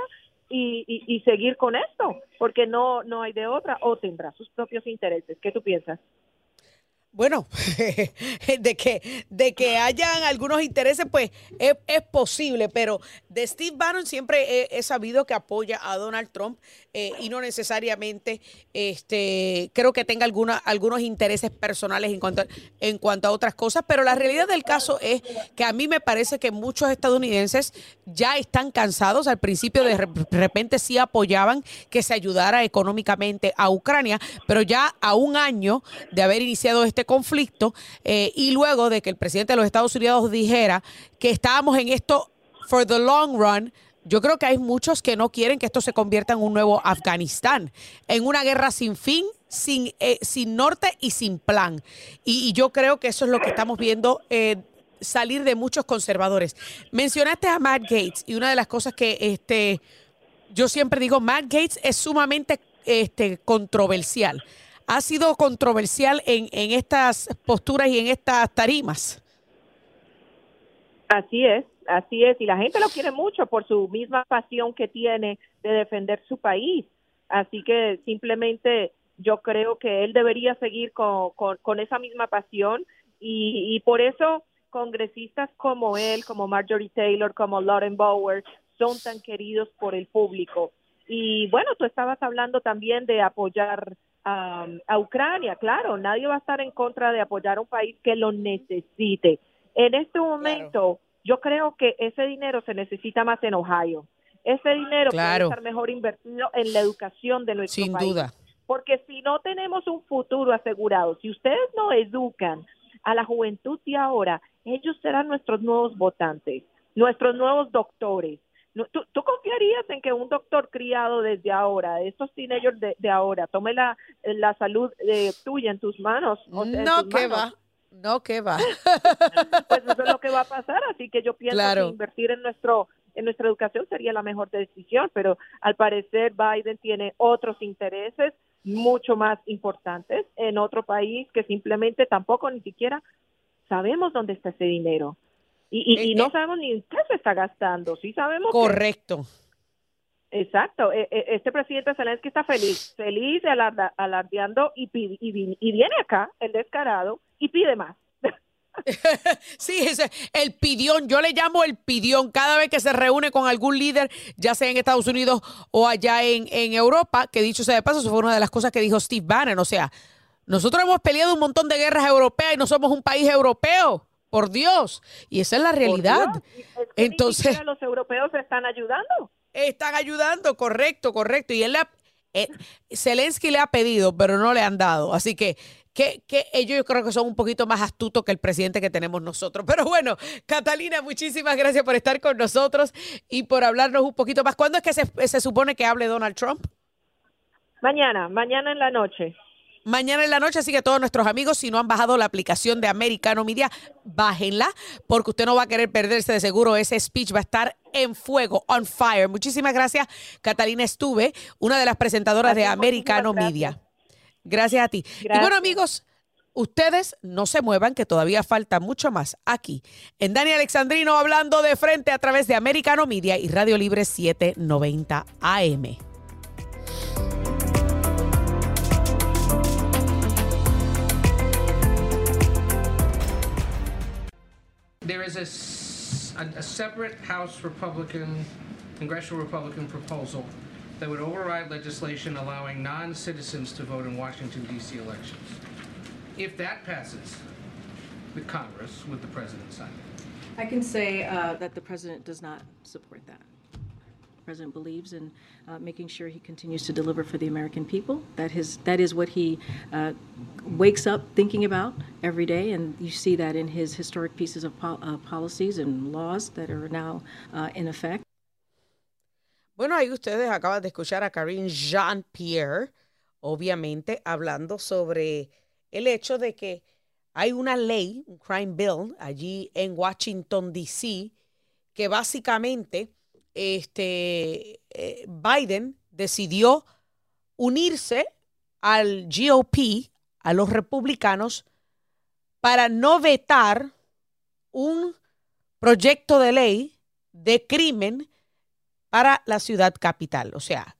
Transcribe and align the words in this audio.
y, 0.56 1.04
y, 1.08 1.20
seguir 1.22 1.58
con 1.58 1.76
esto, 1.76 2.22
porque 2.38 2.68
no, 2.68 3.02
no 3.04 3.24
hay 3.24 3.34
de 3.34 3.48
otra, 3.48 3.80
o 3.82 3.98
tendrá 3.98 4.32
sus 4.34 4.48
propios 4.50 4.86
intereses. 4.86 5.38
¿Qué 5.42 5.52
tú 5.52 5.64
piensas? 5.64 6.00
Bueno, 7.14 7.48
de 8.60 8.76
que, 8.76 9.26
de 9.30 9.54
que 9.54 9.78
hayan 9.78 10.24
algunos 10.24 10.64
intereses, 10.64 11.06
pues 11.10 11.30
es, 11.60 12.02
posible, 12.12 12.70
pero 12.70 13.00
de 13.30 13.46
Steve 13.46 13.76
Bannon 13.76 14.08
siempre 14.08 14.68
he, 14.76 14.82
sabido 14.82 15.26
que 15.26 15.36
apoya 15.36 15.80
a 15.84 15.98
Donald 15.98 16.30
Trump 16.32 16.60
eh, 16.92 17.12
y 17.20 17.30
no 17.30 17.40
necesariamente 17.40 18.42
este, 18.74 19.70
creo 19.74 19.94
que 19.94 20.06
tenga 20.06 20.26
alguna, 20.26 20.58
algunos 20.58 21.02
intereses 21.02 21.52
personales 21.52 22.12
en 22.12 22.20
cuanto, 22.20 22.46
en 22.80 22.98
cuanto 22.98 23.28
a 23.28 23.32
otras 23.32 23.54
cosas, 23.54 23.84
pero 23.88 24.04
la 24.04 24.16
realidad 24.16 24.48
del 24.48 24.64
caso 24.64 25.00
es 25.00 25.22
que 25.56 25.64
a 25.64 25.72
mí 25.72 25.88
me 25.88 26.00
parece 26.00 26.40
que 26.40 26.50
muchos 26.50 26.90
estadounidenses 26.90 27.74
ya 28.08 28.38
están 28.38 28.72
cansados, 28.72 29.28
al 29.28 29.38
principio 29.38 29.84
de 29.84 29.98
repente 30.32 30.80
sí 30.80 30.98
apoyaban 30.98 31.64
que 31.92 32.02
se 32.02 32.16
ayudara 32.16 32.64
económicamente 32.64 33.54
a 33.56 33.70
Ucrania, 33.70 34.20
pero 34.48 34.64
ya 34.64 34.96
a 35.00 35.14
un 35.14 35.38
año 35.38 35.84
de 36.12 36.24
haber 36.24 36.42
iniciado 36.42 36.84
este 36.84 37.03
conflicto 37.06 37.74
eh, 38.04 38.32
y 38.36 38.52
luego 38.52 38.90
de 38.90 39.02
que 39.02 39.10
el 39.10 39.18
presidente 39.18 39.54
de 39.54 39.58
los 39.58 39.66
Estados 39.66 39.96
Unidos 39.96 40.32
dijera 40.32 40.84
que 41.20 41.30
estábamos 41.30 41.78
en 41.78 41.90
esto 41.90 42.32
for 42.68 42.86
the 42.86 43.00
long 43.00 43.38
run, 43.38 43.74
yo 44.06 44.22
creo 44.22 44.38
que 44.38 44.46
hay 44.46 44.58
muchos 44.58 45.02
que 45.02 45.16
no 45.16 45.32
quieren 45.32 45.60
que 45.60 45.66
esto 45.66 45.82
se 45.82 45.94
convierta 45.94 46.34
en 46.34 46.40
un 46.40 46.54
nuevo 46.54 46.82
Afganistán, 46.84 47.72
en 48.08 48.26
una 48.26 48.44
guerra 48.44 48.72
sin 48.72 48.96
fin, 48.96 49.26
sin, 49.48 49.94
eh, 50.00 50.20
sin 50.22 50.56
norte 50.56 50.98
y 51.00 51.12
sin 51.12 51.40
plan. 51.40 51.82
Y, 52.26 52.52
yo 52.54 52.72
creo 52.72 53.00
que 53.00 53.08
eso 53.08 53.26
es 53.26 53.32
lo 53.32 53.40
que 53.40 53.50
estamos 53.50 53.78
viendo 53.78 54.22
eh, 54.30 54.58
salir 55.00 55.44
de 55.44 55.56
muchos 55.56 55.86
conservadores. 55.86 56.56
Mencionaste 56.92 57.48
a 57.48 57.60
Matt 57.60 57.84
Gates 57.84 58.24
y 58.26 58.36
una 58.36 58.50
de 58.50 58.56
las 58.56 58.68
cosas 58.68 58.94
que 58.94 59.18
este, 59.20 59.82
yo 60.54 60.68
siempre 60.68 61.00
digo, 61.00 61.20
Matt 61.20 61.44
Gates 61.44 61.80
es 61.84 61.96
sumamente 61.96 62.60
este, 62.86 63.38
controversial. 63.40 64.44
Ha 64.88 65.02
sido 65.02 65.36
controversial 65.36 66.22
en, 66.26 66.48
en 66.52 66.72
estas 66.72 67.30
posturas 67.46 67.88
y 67.88 68.00
en 68.00 68.08
estas 68.08 68.54
tarimas. 68.54 69.24
Así 71.08 71.46
es, 71.46 71.66
así 71.88 72.24
es. 72.24 72.40
Y 72.42 72.46
la 72.46 72.58
gente 72.58 72.80
lo 72.80 72.88
quiere 72.88 73.12
mucho 73.12 73.46
por 73.46 73.68
su 73.68 73.88
misma 73.88 74.26
pasión 74.26 74.74
que 74.74 74.88
tiene 74.88 75.40
de 75.62 75.70
defender 75.70 76.22
su 76.28 76.38
país. 76.38 76.86
Así 77.30 77.64
que 77.64 78.00
simplemente 78.06 78.92
yo 79.18 79.38
creo 79.38 79.78
que 79.78 80.04
él 80.04 80.14
debería 80.14 80.56
seguir 80.56 80.92
con, 80.92 81.32
con, 81.36 81.80
esa 81.80 82.00
misma 82.00 82.28
pasión 82.28 82.86
y, 83.20 83.76
y 83.76 83.80
por 83.82 84.02
eso 84.02 84.44
congresistas 84.70 85.50
como 85.56 85.98
él, 85.98 86.26
como 86.26 86.48
Marjorie 86.48 86.90
Taylor, 86.90 87.34
como 87.34 87.62
Lauren 87.62 87.96
Bower, 87.96 88.44
son 88.78 88.98
tan 89.00 89.22
queridos 89.22 89.70
por 89.80 89.94
el 89.94 90.08
público. 90.08 90.72
Y 91.08 91.48
bueno, 91.50 91.76
tú 91.78 91.86
estabas 91.86 92.22
hablando 92.24 92.62
también 92.62 93.06
de 93.06 93.22
apoyar 93.22 93.96
a, 94.26 94.98
Ucrania, 94.98 95.56
claro, 95.56 95.98
nadie 95.98 96.28
va 96.28 96.36
a 96.36 96.40
estar 96.40 96.62
en 96.62 96.72
contra 96.72 97.12
de 97.12 97.22
apoyar 97.22 97.58
a 97.58 97.62
un 97.62 97.68
país 97.68 97.96
que 98.04 98.16
lo 98.16 98.32
necesite. 98.32 99.40
En 99.76 99.94
este 99.96 100.20
momento, 100.20 101.00
yo 101.24 101.40
creo 101.40 101.76
que 101.76 101.96
ese 102.00 102.24
dinero 102.24 102.62
se 102.62 102.74
necesita 102.74 103.24
más 103.24 103.42
en 103.44 103.54
Ohio. 103.54 104.06
Ese 104.44 104.70
dinero 104.70 105.12
puede 105.12 105.44
estar 105.44 105.62
mejor 105.62 105.90
invertido 105.90 106.50
en 106.54 106.74
la 106.74 106.80
educación 106.80 107.46
de 107.46 107.56
nuestro 107.56 107.86
país. 107.86 107.98
Sin 107.98 108.10
duda. 108.10 108.34
Porque 108.66 109.04
si 109.08 109.22
no 109.22 109.40
tenemos 109.40 109.88
un 109.88 110.04
futuro 110.04 110.54
asegurado, 110.54 111.18
si 111.22 111.30
ustedes 111.30 111.70
no 111.76 111.92
educan 111.92 112.66
a 113.04 113.14
la 113.14 113.26
juventud 113.26 113.80
de 113.86 113.98
ahora, 113.98 114.42
ellos 114.66 114.98
serán 115.02 115.28
nuestros 115.28 115.62
nuevos 115.62 115.98
votantes, 115.98 116.64
nuestros 116.96 117.36
nuevos 117.36 117.72
doctores. 117.72 118.40
¿Tú, 118.74 119.24
confiarías 119.24 119.88
en 119.90 120.02
que 120.02 120.14
un 120.14 120.30
doctor 120.30 120.70
criado 120.72 121.22
desde 121.22 121.52
ahora, 121.52 122.02
estos 122.02 122.34
teenagers 122.34 122.80
de, 122.80 122.96
de 122.98 123.10
ahora, 123.10 123.46
tome 123.48 123.74
la, 123.74 123.98
la 124.24 124.56
salud 124.56 124.92
eh, 125.08 125.32
tuya 125.44 125.72
en 125.72 125.80
tus 125.80 126.00
manos? 126.00 126.40
no, 126.48 127.08
que 127.08 127.28
va. 127.28 127.54
No, 127.92 128.24
que 128.24 128.42
va. 128.42 128.58
pues 129.70 129.84
eso 129.84 130.04
es 130.04 130.12
lo 130.12 130.20
que 130.20 130.30
va 130.30 130.42
a 130.42 130.46
pasar, 130.46 130.82
así 130.90 131.10
que 131.10 131.22
yo 131.22 131.36
pienso 131.36 131.62
que 131.76 131.82
invertir 131.82 132.32
en 132.32 132.42
nuestro 132.42 132.88
en 133.16 133.26
nuestra 133.26 133.48
educación 133.48 133.86
sería 133.90 134.12
la 134.12 134.24
mejor 134.24 134.50
decisión, 134.50 135.12
pero 135.14 135.38
al 135.62 135.76
parecer 135.76 136.34
Biden 136.34 136.80
tiene 136.80 137.14
otros 137.18 137.62
intereses 137.62 138.34
mucho 138.64 139.16
más 139.16 139.40
importantes 139.46 140.26
en 140.36 140.58
otro 140.58 140.84
país 140.84 141.28
que 141.32 141.44
simplemente 141.44 142.06
tampoco 142.06 142.50
ni 142.50 142.62
siquiera 142.62 143.04
sabemos 143.70 144.14
dónde 144.14 144.34
está 144.34 144.50
ese 144.50 144.66
dinero. 144.66 145.18
Y, 145.76 146.12
y, 146.12 146.14
no 146.14 146.30
sabemos 146.30 146.60
ni 146.60 146.84
qué 146.84 146.98
se 147.08 147.16
está 147.16 147.34
gastando. 147.34 147.96
Sí 147.96 148.14
sabemos. 148.14 148.52
Correcto. 148.52 149.26
Exacto. 150.30 150.92
E, 150.92 151.08
e, 151.10 151.36
este 151.36 151.52
presidente 151.52 151.96
Zelensky 151.96 152.28
está 152.28 152.44
feliz, 152.44 152.94
feliz 152.96 153.42
alardeando 153.98 154.72
y, 154.76 154.88
y, 154.94 155.18
y 155.60 155.72
viene 155.72 155.96
acá, 156.00 156.30
el 156.40 156.52
descarado, 156.52 157.22
y 157.40 157.48
pide 157.48 157.76
más. 157.76 157.98
sí, 159.58 159.80
ese, 159.80 160.12
el 160.34 160.54
pidión, 160.54 161.08
yo 161.08 161.22
le 161.22 161.32
llamo 161.32 161.64
el 161.64 161.76
pidión 161.76 162.32
cada 162.32 162.58
vez 162.58 162.70
que 162.70 162.80
se 162.80 162.94
reúne 162.94 163.32
con 163.32 163.48
algún 163.48 163.80
líder, 163.80 164.12
ya 164.38 164.54
sea 164.54 164.70
en 164.70 164.78
Estados 164.78 165.08
Unidos 165.08 165.42
o 165.72 165.88
allá 165.88 166.22
en, 166.22 166.48
en 166.52 166.74
Europa, 166.74 167.26
que 167.26 167.42
dicho 167.42 167.64
sea 167.64 167.74
de 167.74 167.82
paso, 167.82 168.00
eso 168.00 168.12
fue 168.12 168.20
una 168.20 168.36
de 168.36 168.40
las 168.40 168.52
cosas 168.52 168.72
que 168.72 168.80
dijo 168.82 169.00
Steve 169.00 169.26
Bannon, 169.26 169.58
o 169.58 169.66
sea, 169.66 169.92
nosotros 170.46 170.84
hemos 170.84 171.00
peleado 171.00 171.34
un 171.34 171.40
montón 171.40 171.68
de 171.68 171.80
guerras 171.80 172.06
europeas 172.08 172.54
y 172.54 172.58
no 172.58 172.68
somos 172.68 172.92
un 172.92 173.02
país 173.02 173.28
europeo, 173.28 174.08
por 174.34 174.50
Dios. 174.50 175.04
Y 175.30 175.42
esa 175.42 175.58
es 175.58 175.62
la 175.62 175.74
realidad. 175.74 176.26
Entonces, 176.96 177.64
los 177.64 177.80
europeos 177.84 178.34
están 178.34 178.66
ayudando. 178.66 179.30
Están 179.54 179.94
ayudando, 179.94 180.58
correcto, 180.58 181.14
correcto. 181.14 181.54
Y 181.54 181.62
él 181.62 181.74
le 181.74 181.80
eh, 182.34 182.48
Zelensky 182.90 183.52
le 183.52 183.60
ha 183.60 183.68
pedido, 183.68 184.18
pero 184.18 184.40
no 184.40 184.56
le 184.56 184.62
han 184.62 184.80
dado. 184.80 185.14
Así 185.14 185.36
que, 185.36 185.56
que, 185.94 186.24
que, 186.26 186.46
ellos 186.52 186.78
yo 186.78 186.84
creo 186.84 187.04
que 187.04 187.12
son 187.12 187.28
un 187.28 187.36
poquito 187.36 187.68
más 187.68 187.80
astutos 187.84 188.24
que 188.24 188.32
el 188.32 188.40
presidente 188.40 188.82
que 188.82 188.90
tenemos 188.90 189.22
nosotros. 189.22 189.66
Pero 189.68 189.86
bueno, 189.86 190.18
Catalina, 190.48 191.04
muchísimas 191.04 191.56
gracias 191.56 191.84
por 191.84 191.94
estar 191.94 192.20
con 192.20 192.36
nosotros 192.36 192.92
y 193.30 193.44
por 193.44 193.64
hablarnos 193.64 194.02
un 194.02 194.16
poquito 194.16 194.44
más. 194.44 194.56
¿Cuándo 194.56 194.80
es 194.80 194.84
que 194.84 194.94
se, 194.94 195.28
se 195.28 195.42
supone 195.42 195.76
que 195.76 195.86
hable 195.86 196.08
Donald 196.08 196.36
Trump? 196.36 196.66
Mañana, 197.84 198.30
mañana 198.30 198.72
en 198.72 198.80
la 198.80 198.90
noche 198.90 199.36
mañana 199.84 200.24
en 200.24 200.30
la 200.30 200.40
noche. 200.40 200.60
Así 200.60 200.72
que 200.72 200.82
todos 200.82 201.00
nuestros 201.00 201.28
amigos, 201.28 201.58
si 201.58 201.72
no 201.72 201.80
han 201.80 201.88
bajado 201.88 202.18
la 202.18 202.26
aplicación 202.26 202.82
de 202.82 202.88
Americano 202.88 203.44
Media, 203.46 203.72
bájenla, 204.04 204.70
porque 205.08 205.32
usted 205.32 205.46
no 205.46 205.56
va 205.56 205.64
a 205.64 205.68
querer 205.68 205.92
perderse 205.92 206.34
de 206.34 206.40
seguro. 206.40 206.76
Ese 206.76 207.00
speech 207.00 207.34
va 207.34 207.40
a 207.40 207.42
estar 207.42 207.78
en 207.94 208.16
fuego, 208.16 208.64
on 208.68 208.86
fire. 208.86 209.30
Muchísimas 209.30 209.74
gracias, 209.74 210.08
Catalina 210.42 210.84
Estuve, 210.84 211.34
una 211.60 211.78
de 211.80 211.86
las 211.86 211.98
presentadoras 211.98 212.56
de 212.56 212.66
Americano 212.66 213.34
Media. 213.34 213.80
Gracias 214.44 214.84
a 214.84 214.88
ti. 214.90 215.06
Y 215.22 215.40
bueno, 215.40 215.56
amigos. 215.56 216.04
Ustedes 216.56 217.16
no 217.24 217.48
se 217.48 217.64
muevan, 217.64 217.96
que 217.96 218.06
todavía 218.06 218.44
falta 218.44 218.80
mucho 218.80 219.10
más 219.10 219.38
aquí 219.44 219.82
en 220.20 220.36
Dani 220.36 220.52
Alexandrino 220.52 221.18
hablando 221.18 221.64
de 221.64 221.76
frente 221.76 222.12
a 222.12 222.20
través 222.20 222.46
de 222.46 222.54
Americano 222.54 223.08
Media 223.08 223.40
y 223.40 223.48
Radio 223.48 223.76
Libre 223.76 224.06
790 224.06 225.26
AM. 225.42 226.13
There 235.06 235.22
is 235.22 235.36
a, 235.36 235.46
separate 235.46 237.16
House 237.20 237.62
Republican, 237.62 238.46
Congressional 238.98 239.44
Republican 239.44 239.86
proposal 239.88 240.46
that 241.00 241.10
would 241.10 241.20
override 241.20 241.70
legislation 241.70 242.38
allowing 242.38 242.82
non-citizens 242.82 243.74
to 243.74 243.84
vote 243.84 244.06
in 244.06 244.16
Washington, 244.16 244.66
D.C. 244.66 245.00
elections. 245.00 245.60
If 246.38 246.56
that 246.56 246.86
passes 246.86 247.36
the 248.34 248.42
Congress, 248.42 249.04
with 249.10 249.22
the 249.22 249.28
president 249.28 249.74
sign 249.74 249.90
it? 249.90 250.24
I 250.58 250.66
can 250.66 250.82
say 250.82 251.26
uh, 251.26 251.56
that 251.56 251.76
the 251.76 251.82
president 251.82 252.24
does 252.24 252.42
not 252.42 252.62
support 252.84 253.22
that. 253.28 253.42
President 254.46 254.74
believes 254.74 255.14
in 255.14 255.32
uh, 255.68 255.80
making 255.80 256.08
sure 256.08 256.28
he 256.28 256.40
continues 256.40 256.86
to 256.86 256.94
deliver 256.94 257.24
for 257.24 257.38
the 257.38 257.48
American 257.48 257.86
people. 257.86 258.22
That 258.36 258.52
his 258.52 258.78
that 258.84 259.00
is 259.00 259.14
what 259.16 259.30
he 259.30 259.60
uh, 259.92 260.14
wakes 260.66 261.08
up 261.08 261.22
thinking 261.36 261.66
about 261.66 261.94
every 262.22 262.46
day, 262.46 262.72
and 262.72 262.96
you 263.00 263.10
see 263.10 263.36
that 263.38 263.56
in 263.56 263.68
his 263.68 263.96
historic 263.96 264.36
pieces 264.36 264.64
of 264.64 264.78
po 264.80 265.00
uh, 265.02 265.18
policies 265.18 265.80
and 265.80 266.12
laws 266.12 266.50
that 266.50 266.70
are 266.70 266.90
now 266.90 267.22
uh, 267.54 267.70
in 267.76 267.88
effect. 267.88 268.24
Bueno, 269.76 269.96
ahí 269.96 270.12
ustedes 270.12 270.50
acaban 270.50 270.82
de 270.84 270.90
escuchar 270.90 271.24
a 271.24 271.32
Karine 271.32 271.68
Jean-Pierre, 271.68 272.92
obviamente 273.42 274.22
hablando 274.24 274.78
sobre 274.78 275.50
el 275.92 276.06
hecho 276.06 276.38
de 276.38 276.54
que 276.54 276.84
hay 277.34 277.52
una 277.52 277.76
ley, 277.76 278.24
un 278.28 278.38
crime 278.38 278.76
bill, 278.76 279.16
allí 279.20 279.72
en 279.74 279.98
Washington, 279.98 280.72
D.C., 280.72 281.32
que 281.94 282.08
básicamente 282.08 283.12
este, 283.54 284.82
eh, 284.90 285.26
Biden 285.28 285.98
decidió 286.12 286.86
unirse 287.56 288.28
al 288.82 289.28
GOP, 289.30 290.10
a 290.40 290.54
los 290.54 290.70
republicanos, 290.70 291.66
para 292.60 292.90
no 292.90 293.20
vetar 293.20 293.92
un 294.72 295.16
proyecto 295.80 296.40
de 296.40 296.52
ley 296.52 297.00
de 297.32 297.66
crimen 297.66 298.30
para 299.10 299.44
la 299.46 299.60
ciudad 299.60 299.94
capital. 300.00 300.52
O 300.56 300.60
sea, 300.60 300.98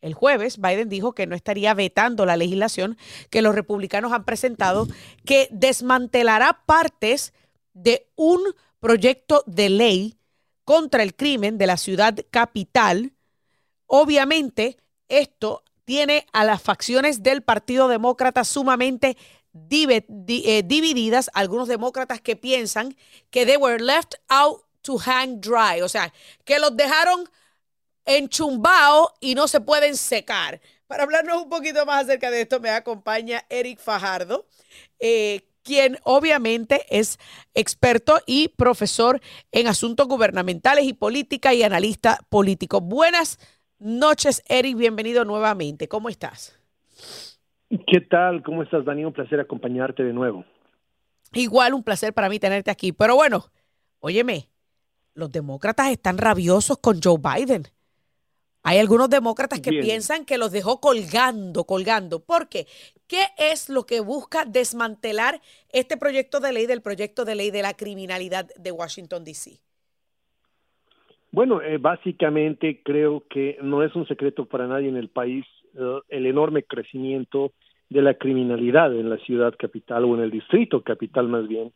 el 0.00 0.12
jueves 0.12 0.60
Biden 0.60 0.88
dijo 0.88 1.14
que 1.14 1.26
no 1.26 1.34
estaría 1.34 1.72
vetando 1.72 2.26
la 2.26 2.36
legislación 2.36 2.98
que 3.30 3.42
los 3.42 3.54
republicanos 3.54 4.12
han 4.12 4.24
presentado 4.24 4.86
que 5.24 5.48
desmantelará 5.50 6.64
partes 6.66 7.32
de 7.72 8.06
un 8.16 8.42
proyecto 8.80 9.44
de 9.46 9.70
ley 9.70 10.18
contra 10.64 11.02
el 11.02 11.14
crimen 11.14 11.58
de 11.58 11.66
la 11.66 11.76
ciudad 11.76 12.14
capital. 12.30 13.12
Obviamente, 13.86 14.78
esto 15.08 15.62
tiene 15.84 16.26
a 16.32 16.44
las 16.44 16.62
facciones 16.62 17.22
del 17.22 17.42
Partido 17.42 17.88
Demócrata 17.88 18.44
sumamente 18.44 19.16
eh, 19.70 20.62
divididas. 20.64 21.30
Algunos 21.34 21.68
demócratas 21.68 22.20
que 22.20 22.36
piensan 22.36 22.96
que 23.30 23.46
they 23.46 23.56
were 23.56 23.82
left 23.82 24.14
out 24.28 24.64
to 24.82 24.98
hang 24.98 25.40
dry, 25.40 25.80
o 25.82 25.88
sea, 25.88 26.12
que 26.44 26.58
los 26.58 26.76
dejaron 26.76 27.28
enchumbao 28.04 29.14
y 29.20 29.34
no 29.34 29.48
se 29.48 29.60
pueden 29.60 29.96
secar. 29.96 30.60
Para 30.86 31.04
hablarnos 31.04 31.42
un 31.42 31.48
poquito 31.48 31.86
más 31.86 32.04
acerca 32.04 32.30
de 32.30 32.42
esto, 32.42 32.60
me 32.60 32.70
acompaña 32.70 33.44
Eric 33.48 33.80
Fajardo, 33.80 34.46
eh, 34.98 35.40
quien 35.64 35.98
obviamente 36.04 36.82
es 36.90 37.18
experto 37.54 38.20
y 38.26 38.48
profesor 38.48 39.20
en 39.50 39.66
asuntos 39.66 40.06
gubernamentales 40.06 40.84
y 40.84 40.92
política 40.92 41.54
y 41.54 41.62
analista 41.62 42.20
político. 42.28 42.80
Buenas 42.80 43.38
noches, 43.78 44.42
Eric, 44.48 44.76
bienvenido 44.76 45.24
nuevamente. 45.24 45.88
¿Cómo 45.88 46.08
estás? 46.08 46.60
¿Qué 47.68 48.00
tal? 48.02 48.42
¿Cómo 48.42 48.62
estás, 48.62 48.84
Dani? 48.84 49.04
Un 49.04 49.12
placer 49.12 49.40
acompañarte 49.40 50.04
de 50.04 50.12
nuevo. 50.12 50.44
Igual 51.32 51.74
un 51.74 51.82
placer 51.82 52.12
para 52.12 52.28
mí 52.28 52.38
tenerte 52.38 52.70
aquí. 52.70 52.92
Pero 52.92 53.16
bueno, 53.16 53.50
óyeme, 53.98 54.48
los 55.14 55.32
demócratas 55.32 55.90
están 55.90 56.18
rabiosos 56.18 56.78
con 56.78 57.00
Joe 57.02 57.18
Biden. 57.18 57.66
Hay 58.62 58.78
algunos 58.78 59.10
demócratas 59.10 59.60
que 59.60 59.70
piensan 59.72 60.24
que 60.24 60.38
los 60.38 60.50
dejó 60.50 60.80
colgando, 60.80 61.64
colgando. 61.64 62.20
¿Por 62.20 62.48
qué? 62.48 62.66
¿Qué 63.06 63.24
es 63.38 63.68
lo 63.68 63.84
que 63.84 64.00
busca 64.00 64.44
desmantelar 64.44 65.40
este 65.72 65.96
proyecto 65.96 66.40
de 66.40 66.52
ley 66.52 66.66
del 66.66 66.80
proyecto 66.80 67.24
de 67.24 67.34
ley 67.34 67.50
de 67.50 67.62
la 67.62 67.74
criminalidad 67.74 68.48
de 68.56 68.72
Washington, 68.72 69.24
D.C.? 69.24 69.58
Bueno, 71.30 71.60
eh, 71.60 71.78
básicamente 71.78 72.80
creo 72.84 73.24
que 73.28 73.58
no 73.60 73.82
es 73.82 73.94
un 73.96 74.06
secreto 74.06 74.46
para 74.46 74.68
nadie 74.68 74.88
en 74.88 74.96
el 74.96 75.08
país 75.08 75.44
eh, 75.74 76.00
el 76.08 76.26
enorme 76.26 76.62
crecimiento 76.62 77.52
de 77.90 78.02
la 78.02 78.14
criminalidad 78.14 78.94
en 78.94 79.10
la 79.10 79.18
ciudad 79.18 79.54
capital 79.58 80.04
o 80.04 80.14
en 80.14 80.22
el 80.22 80.30
distrito 80.30 80.82
capital 80.82 81.28
más 81.28 81.46
bien 81.48 81.72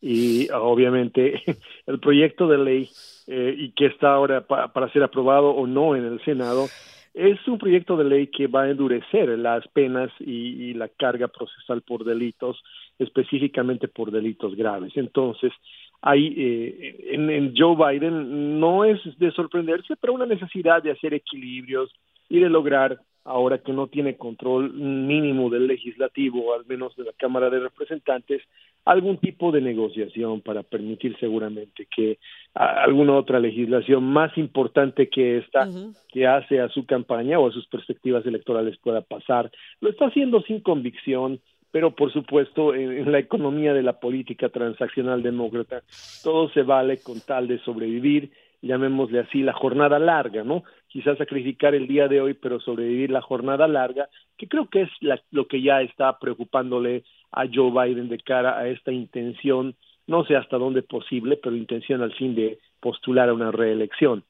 y 0.00 0.50
obviamente 0.50 1.42
el 1.86 2.00
proyecto 2.00 2.48
de 2.48 2.58
ley 2.58 2.88
eh, 3.26 3.54
y 3.56 3.72
que 3.72 3.86
está 3.86 4.14
ahora 4.14 4.46
para 4.46 4.92
ser 4.92 5.02
aprobado 5.02 5.50
o 5.50 5.66
no 5.66 5.94
en 5.94 6.04
el 6.04 6.24
Senado 6.24 6.66
es 7.14 7.46
un 7.46 7.58
proyecto 7.58 7.96
de 7.96 8.04
ley 8.04 8.26
que 8.28 8.46
va 8.46 8.62
a 8.62 8.70
endurecer 8.70 9.28
las 9.38 9.66
penas 9.68 10.10
y, 10.18 10.72
la 10.74 10.88
carga 10.88 11.28
procesal 11.28 11.82
por 11.82 12.04
delitos, 12.04 12.62
específicamente 12.98 13.88
por 13.88 14.10
delitos 14.10 14.56
graves. 14.56 14.92
Entonces, 14.96 15.52
hay 16.00 16.34
eh, 16.36 17.10
en, 17.12 17.28
en 17.30 17.54
Joe 17.56 17.76
Biden 17.76 18.58
no 18.58 18.84
es 18.84 18.98
de 19.18 19.30
sorprenderse, 19.32 19.94
pero 20.00 20.14
una 20.14 20.26
necesidad 20.26 20.82
de 20.82 20.92
hacer 20.92 21.12
equilibrios 21.14 21.92
y 22.28 22.40
de 22.40 22.48
lograr 22.48 22.98
ahora 23.24 23.58
que 23.58 23.72
no 23.72 23.86
tiene 23.86 24.16
control 24.16 24.72
mínimo 24.72 25.50
del 25.50 25.66
legislativo, 25.66 26.54
al 26.54 26.66
menos 26.66 26.96
de 26.96 27.04
la 27.04 27.12
Cámara 27.12 27.50
de 27.50 27.60
Representantes, 27.60 28.42
algún 28.84 29.18
tipo 29.18 29.52
de 29.52 29.60
negociación 29.60 30.40
para 30.40 30.62
permitir 30.62 31.16
seguramente 31.18 31.86
que 31.94 32.18
alguna 32.54 33.14
otra 33.14 33.38
legislación 33.38 34.04
más 34.04 34.36
importante 34.36 35.08
que 35.08 35.38
esta 35.38 35.68
que 36.08 36.26
hace 36.26 36.60
a 36.60 36.68
su 36.68 36.84
campaña 36.84 37.38
o 37.38 37.48
a 37.48 37.52
sus 37.52 37.66
perspectivas 37.68 38.26
electorales 38.26 38.76
pueda 38.78 39.00
pasar. 39.00 39.50
Lo 39.80 39.88
está 39.88 40.06
haciendo 40.06 40.42
sin 40.42 40.60
convicción, 40.60 41.40
pero 41.70 41.94
por 41.94 42.12
supuesto 42.12 42.74
en, 42.74 43.10
la 43.10 43.18
economía 43.18 43.72
de 43.72 43.82
la 43.82 44.00
política 44.00 44.48
transaccional 44.48 45.22
demócrata 45.22 45.82
todo 46.22 46.50
se 46.50 46.62
vale 46.62 46.98
con 46.98 47.20
tal 47.20 47.48
de 47.48 47.58
sobrevivir 47.60 48.30
llamémosle 48.62 49.18
así, 49.18 49.42
la 49.42 49.52
jornada 49.52 49.98
larga, 49.98 50.44
¿no? 50.44 50.62
Quizás 50.86 51.18
sacrificar 51.18 51.74
el 51.74 51.88
día 51.88 52.06
de 52.06 52.20
hoy, 52.20 52.34
pero 52.34 52.60
sobrevivir 52.60 53.10
la 53.10 53.20
jornada 53.20 53.66
larga, 53.66 54.08
que 54.38 54.46
creo 54.46 54.68
que 54.68 54.82
es 54.82 54.90
lo 55.32 55.48
que 55.48 55.60
ya 55.60 55.82
está 55.82 56.18
preocupándole 56.18 57.02
a 57.32 57.44
Joe 57.52 57.70
Biden 57.70 58.08
de 58.08 58.18
cara 58.18 58.58
a 58.58 58.68
esta 58.68 58.92
intención, 58.92 59.74
no 60.06 60.24
sé 60.24 60.36
hasta 60.36 60.58
dónde 60.58 60.82
posible, 60.82 61.36
pero 61.36 61.56
intención 61.56 62.02
al 62.02 62.14
fin 62.14 62.34
de 62.34 62.58
postular 62.80 63.28
a 63.28 63.34
una 63.34 63.50
reelección. 63.50 64.24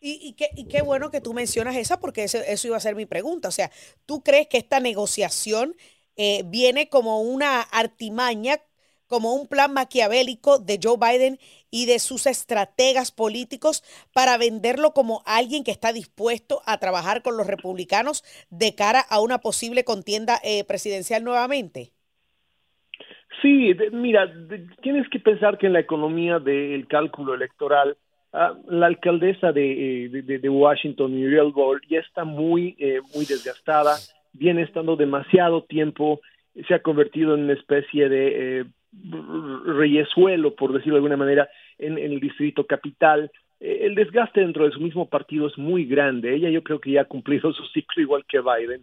Y, 0.00 0.18
y, 0.22 0.32
qué, 0.34 0.48
y 0.54 0.68
qué 0.68 0.82
bueno 0.82 1.10
que 1.10 1.20
tú 1.20 1.32
mencionas 1.32 1.76
esa, 1.76 2.00
porque 2.00 2.24
eso, 2.24 2.38
eso, 2.46 2.68
iba 2.68 2.76
a 2.76 2.80
ser 2.80 2.94
mi 2.94 3.06
pregunta. 3.06 3.48
O 3.48 3.52
sea, 3.52 3.70
¿tú 4.04 4.22
crees 4.22 4.46
que 4.48 4.58
esta 4.58 4.78
negociación 4.78 5.74
eh, 6.16 6.42
viene 6.46 6.88
como 6.88 7.22
una 7.22 7.60
artimaña 7.60 8.58
como 9.06 9.34
un 9.34 9.46
plan 9.46 9.72
maquiavélico 9.72 10.58
de 10.58 10.80
Joe 10.82 10.96
Biden 10.98 11.38
y 11.70 11.86
de 11.86 11.98
sus 11.98 12.26
estrategas 12.26 13.12
políticos 13.12 13.84
para 14.12 14.36
venderlo 14.36 14.92
como 14.92 15.22
alguien 15.26 15.64
que 15.64 15.70
está 15.70 15.92
dispuesto 15.92 16.62
a 16.66 16.78
trabajar 16.78 17.22
con 17.22 17.36
los 17.36 17.46
republicanos 17.46 18.24
de 18.50 18.74
cara 18.74 19.00
a 19.00 19.20
una 19.20 19.38
posible 19.38 19.84
contienda 19.84 20.40
eh, 20.42 20.64
presidencial 20.64 21.22
nuevamente? 21.24 21.92
Sí, 23.42 23.76
mira, 23.92 24.32
tienes 24.80 25.08
que 25.08 25.20
pensar 25.20 25.58
que 25.58 25.66
en 25.66 25.72
la 25.72 25.80
economía 25.80 26.38
del 26.38 26.86
cálculo 26.86 27.34
electoral, 27.34 27.96
ah, 28.32 28.54
la 28.68 28.86
alcaldesa 28.86 29.52
de, 29.52 30.06
eh, 30.06 30.08
de, 30.08 30.48
Washington, 30.48 31.12
Muriel 31.12 31.52
Gore, 31.52 31.80
ya 31.88 32.00
está 32.00 32.24
muy, 32.24 32.74
eh, 32.78 33.00
muy 33.14 33.26
desgastada, 33.26 33.96
viene 34.32 34.62
estando 34.62 34.96
demasiado 34.96 35.64
tiempo, 35.64 36.20
se 36.66 36.74
ha 36.74 36.80
convertido 36.80 37.34
en 37.34 37.44
una 37.44 37.52
especie 37.52 38.08
de 38.08 38.66
reyesuelo, 39.64 40.54
por 40.54 40.72
decirlo 40.72 40.94
de 40.94 40.98
alguna 40.98 41.16
manera, 41.16 41.48
en, 41.78 41.98
el 41.98 42.20
distrito 42.20 42.66
capital. 42.66 43.30
Eh, 43.60 43.80
el 43.82 43.94
desgaste 43.94 44.40
dentro 44.40 44.64
de 44.64 44.72
su 44.72 44.80
mismo 44.80 45.08
partido 45.08 45.46
es 45.46 45.56
muy 45.58 45.84
grande. 45.84 46.34
Ella 46.34 46.50
yo 46.50 46.62
creo 46.62 46.80
que 46.80 46.92
ya 46.92 47.02
ha 47.02 47.06
cumplido 47.06 47.52
su 47.52 47.64
ciclo 47.66 48.02
igual 48.02 48.24
que 48.26 48.40
Biden. 48.40 48.82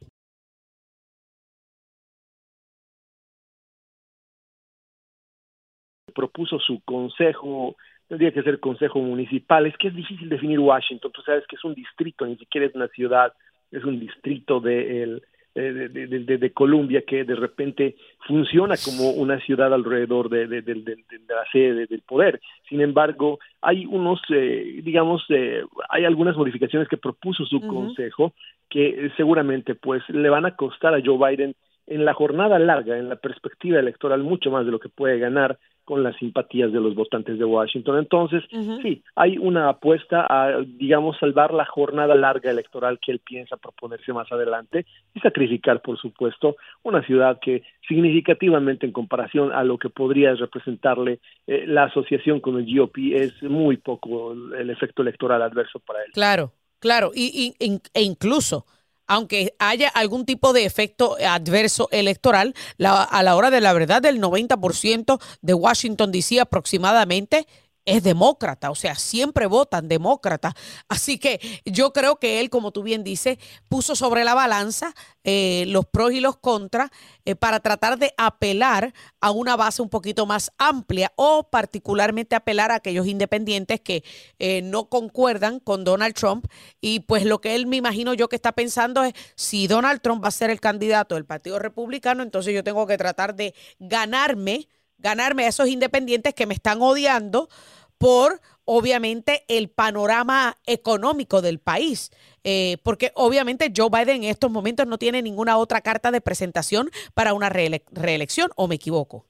Propuso 6.13 6.59
su 6.59 6.81
consejo, 6.85 7.75
tendría 8.07 8.31
que 8.31 8.43
ser 8.43 8.59
consejo 8.59 8.99
municipal, 8.99 9.65
es 9.65 9.77
que 9.77 9.89
es 9.89 9.95
difícil 9.95 10.29
definir 10.29 10.59
Washington, 10.59 11.11
tú 11.11 11.21
sabes 11.21 11.45
que 11.47 11.55
es 11.55 11.63
un 11.63 11.73
distrito, 11.73 12.25
ni 12.25 12.37
siquiera 12.37 12.67
es 12.67 12.75
una 12.75 12.87
ciudad, 12.89 13.33
es 13.71 13.83
un 13.83 13.99
distrito 13.99 14.59
de 14.59 15.21
de, 15.53 15.87
de, 15.89 16.37
de, 16.37 16.51
Colombia 16.51 17.03
que 17.05 17.23
de 17.23 17.35
repente 17.35 17.95
funciona 18.27 18.75
como 18.83 19.11
una 19.11 19.39
ciudad 19.39 19.71
alrededor 19.73 20.29
de, 20.29 20.47
la 20.47 21.45
sede 21.51 21.85
del 21.85 22.01
poder. 22.01 22.41
Sin 22.67 22.81
embargo, 22.81 23.39
hay 23.61 23.85
unos, 23.85 24.19
eh, 24.29 24.81
digamos, 24.83 25.23
eh, 25.29 25.63
hay 25.89 26.05
algunas 26.05 26.35
modificaciones 26.35 26.87
que 26.87 26.97
propuso 26.97 27.45
su 27.45 27.61
consejo 27.61 28.33
que 28.69 29.11
seguramente 29.15 29.75
pues 29.75 30.01
le 30.09 30.29
van 30.29 30.45
a 30.45 30.55
costar 30.55 30.95
a 30.95 31.01
Joe 31.03 31.17
Biden 31.29 31.55
en 31.87 32.05
la 32.05 32.13
jornada 32.13 32.59
larga, 32.59 32.97
en 32.97 33.09
la 33.09 33.15
perspectiva 33.15 33.79
electoral, 33.79 34.23
mucho 34.23 34.51
más 34.51 34.65
de 34.65 34.71
lo 34.71 34.79
que 34.79 34.89
puede 34.89 35.19
ganar 35.19 35.59
con 35.85 36.01
las 36.01 36.15
simpatías 36.15 36.71
de 36.71 36.79
los 36.79 36.95
votantes 36.95 37.37
de 37.37 37.43
Washington. 37.43 37.97
Entonces, 37.97 38.43
sí, 38.81 39.03
hay 39.15 39.37
una 39.37 39.69
apuesta 39.69 40.25
a, 40.29 40.61
digamos, 40.65 41.17
salvar 41.19 41.53
la 41.53 41.65
jornada 41.65 42.15
larga 42.15 42.51
electoral 42.51 42.99
que 43.05 43.11
él 43.11 43.19
piensa 43.19 43.57
proponerse 43.57 44.13
más 44.13 44.31
adelante 44.31 44.85
y 45.13 45.19
sacrificar, 45.19 45.81
por 45.81 45.99
supuesto, 45.99 46.55
una 46.83 47.05
ciudad 47.05 47.37
que 47.41 47.63
significativamente 47.87 48.85
en 48.85 48.93
comparación 48.93 49.51
a 49.51 49.63
lo 49.63 49.77
que 49.77 49.89
podría 49.89 50.33
representarle 50.35 51.19
eh, 51.47 51.65
la 51.67 51.83
asociación 51.83 52.39
con 52.39 52.57
el 52.57 52.73
GOP 52.73 52.97
es 53.13 53.43
muy 53.43 53.77
poco 53.77 54.31
el, 54.31 54.69
efecto 54.69 55.01
electoral 55.01 55.41
adverso 55.41 55.79
para 55.79 55.99
él. 55.99 56.11
Claro, 56.13 56.53
claro, 56.79 57.11
y, 57.13 57.53
e 57.59 58.01
incluso 58.01 58.65
aunque 59.07 59.55
haya 59.59 59.89
algún 59.89 60.25
tipo 60.25 60.53
de 60.53 60.65
efecto 60.65 61.17
adverso 61.25 61.89
electoral, 61.91 62.55
a 62.79 63.23
la 63.23 63.35
hora 63.35 63.49
de 63.51 63.61
la 63.61 63.73
verdad, 63.73 64.05
el 64.05 64.21
90% 64.21 65.19
de 65.41 65.53
Washington, 65.53 66.11
D.C. 66.11 66.39
aproximadamente 66.39 67.47
es 67.85 68.03
demócrata, 68.03 68.71
o 68.71 68.75
sea, 68.75 68.95
siempre 68.95 69.45
votan 69.45 69.87
demócrata. 69.87 70.55
Así 70.87 71.17
que 71.17 71.39
yo 71.65 71.91
creo 71.91 72.17
que 72.17 72.39
él, 72.39 72.49
como 72.49 72.71
tú 72.71 72.83
bien 72.83 73.03
dices, 73.03 73.37
puso 73.67 73.95
sobre 73.95 74.23
la 74.23 74.33
balanza 74.33 74.93
eh, 75.23 75.65
los 75.67 75.85
pros 75.85 76.13
y 76.13 76.19
los 76.19 76.37
contras 76.37 76.89
eh, 77.25 77.35
para 77.35 77.59
tratar 77.59 77.97
de 77.97 78.13
apelar 78.17 78.93
a 79.21 79.31
una 79.31 79.55
base 79.55 79.81
un 79.81 79.89
poquito 79.89 80.25
más 80.25 80.51
amplia 80.57 81.11
o 81.15 81.49
particularmente 81.49 82.35
apelar 82.35 82.71
a 82.71 82.75
aquellos 82.75 83.07
independientes 83.07 83.81
que 83.81 84.03
eh, 84.39 84.61
no 84.61 84.89
concuerdan 84.89 85.59
con 85.59 85.83
Donald 85.83 86.15
Trump. 86.15 86.47
Y 86.81 87.01
pues 87.01 87.25
lo 87.25 87.41
que 87.41 87.55
él 87.55 87.67
me 87.67 87.77
imagino 87.77 88.13
yo 88.13 88.29
que 88.29 88.35
está 88.35 88.53
pensando 88.53 89.03
es, 89.03 89.13
si 89.35 89.67
Donald 89.67 90.01
Trump 90.01 90.23
va 90.23 90.29
a 90.29 90.31
ser 90.31 90.49
el 90.49 90.59
candidato 90.59 91.15
del 91.15 91.25
Partido 91.25 91.59
Republicano, 91.59 92.23
entonces 92.23 92.53
yo 92.53 92.63
tengo 92.63 92.87
que 92.87 92.97
tratar 92.97 93.35
de 93.35 93.53
ganarme 93.79 94.67
ganarme 94.97 95.45
a 95.45 95.49
esos 95.49 95.67
independientes 95.67 96.33
que 96.33 96.45
me 96.45 96.53
están 96.53 96.81
odiando 96.81 97.49
por 97.97 98.39
obviamente 98.65 99.43
el 99.47 99.69
panorama 99.69 100.55
económico 100.65 101.41
del 101.41 101.59
país, 101.59 102.11
eh, 102.43 102.77
porque 102.83 103.11
obviamente 103.15 103.71
Joe 103.75 103.89
Biden 103.89 104.23
en 104.23 104.29
estos 104.29 104.51
momentos 104.51 104.87
no 104.87 104.97
tiene 104.97 105.21
ninguna 105.21 105.57
otra 105.57 105.81
carta 105.81 106.11
de 106.11 106.21
presentación 106.21 106.89
para 107.13 107.33
una 107.33 107.49
reelección, 107.49 108.49
¿o 108.55 108.67
me 108.67 108.75
equivoco? 108.75 109.25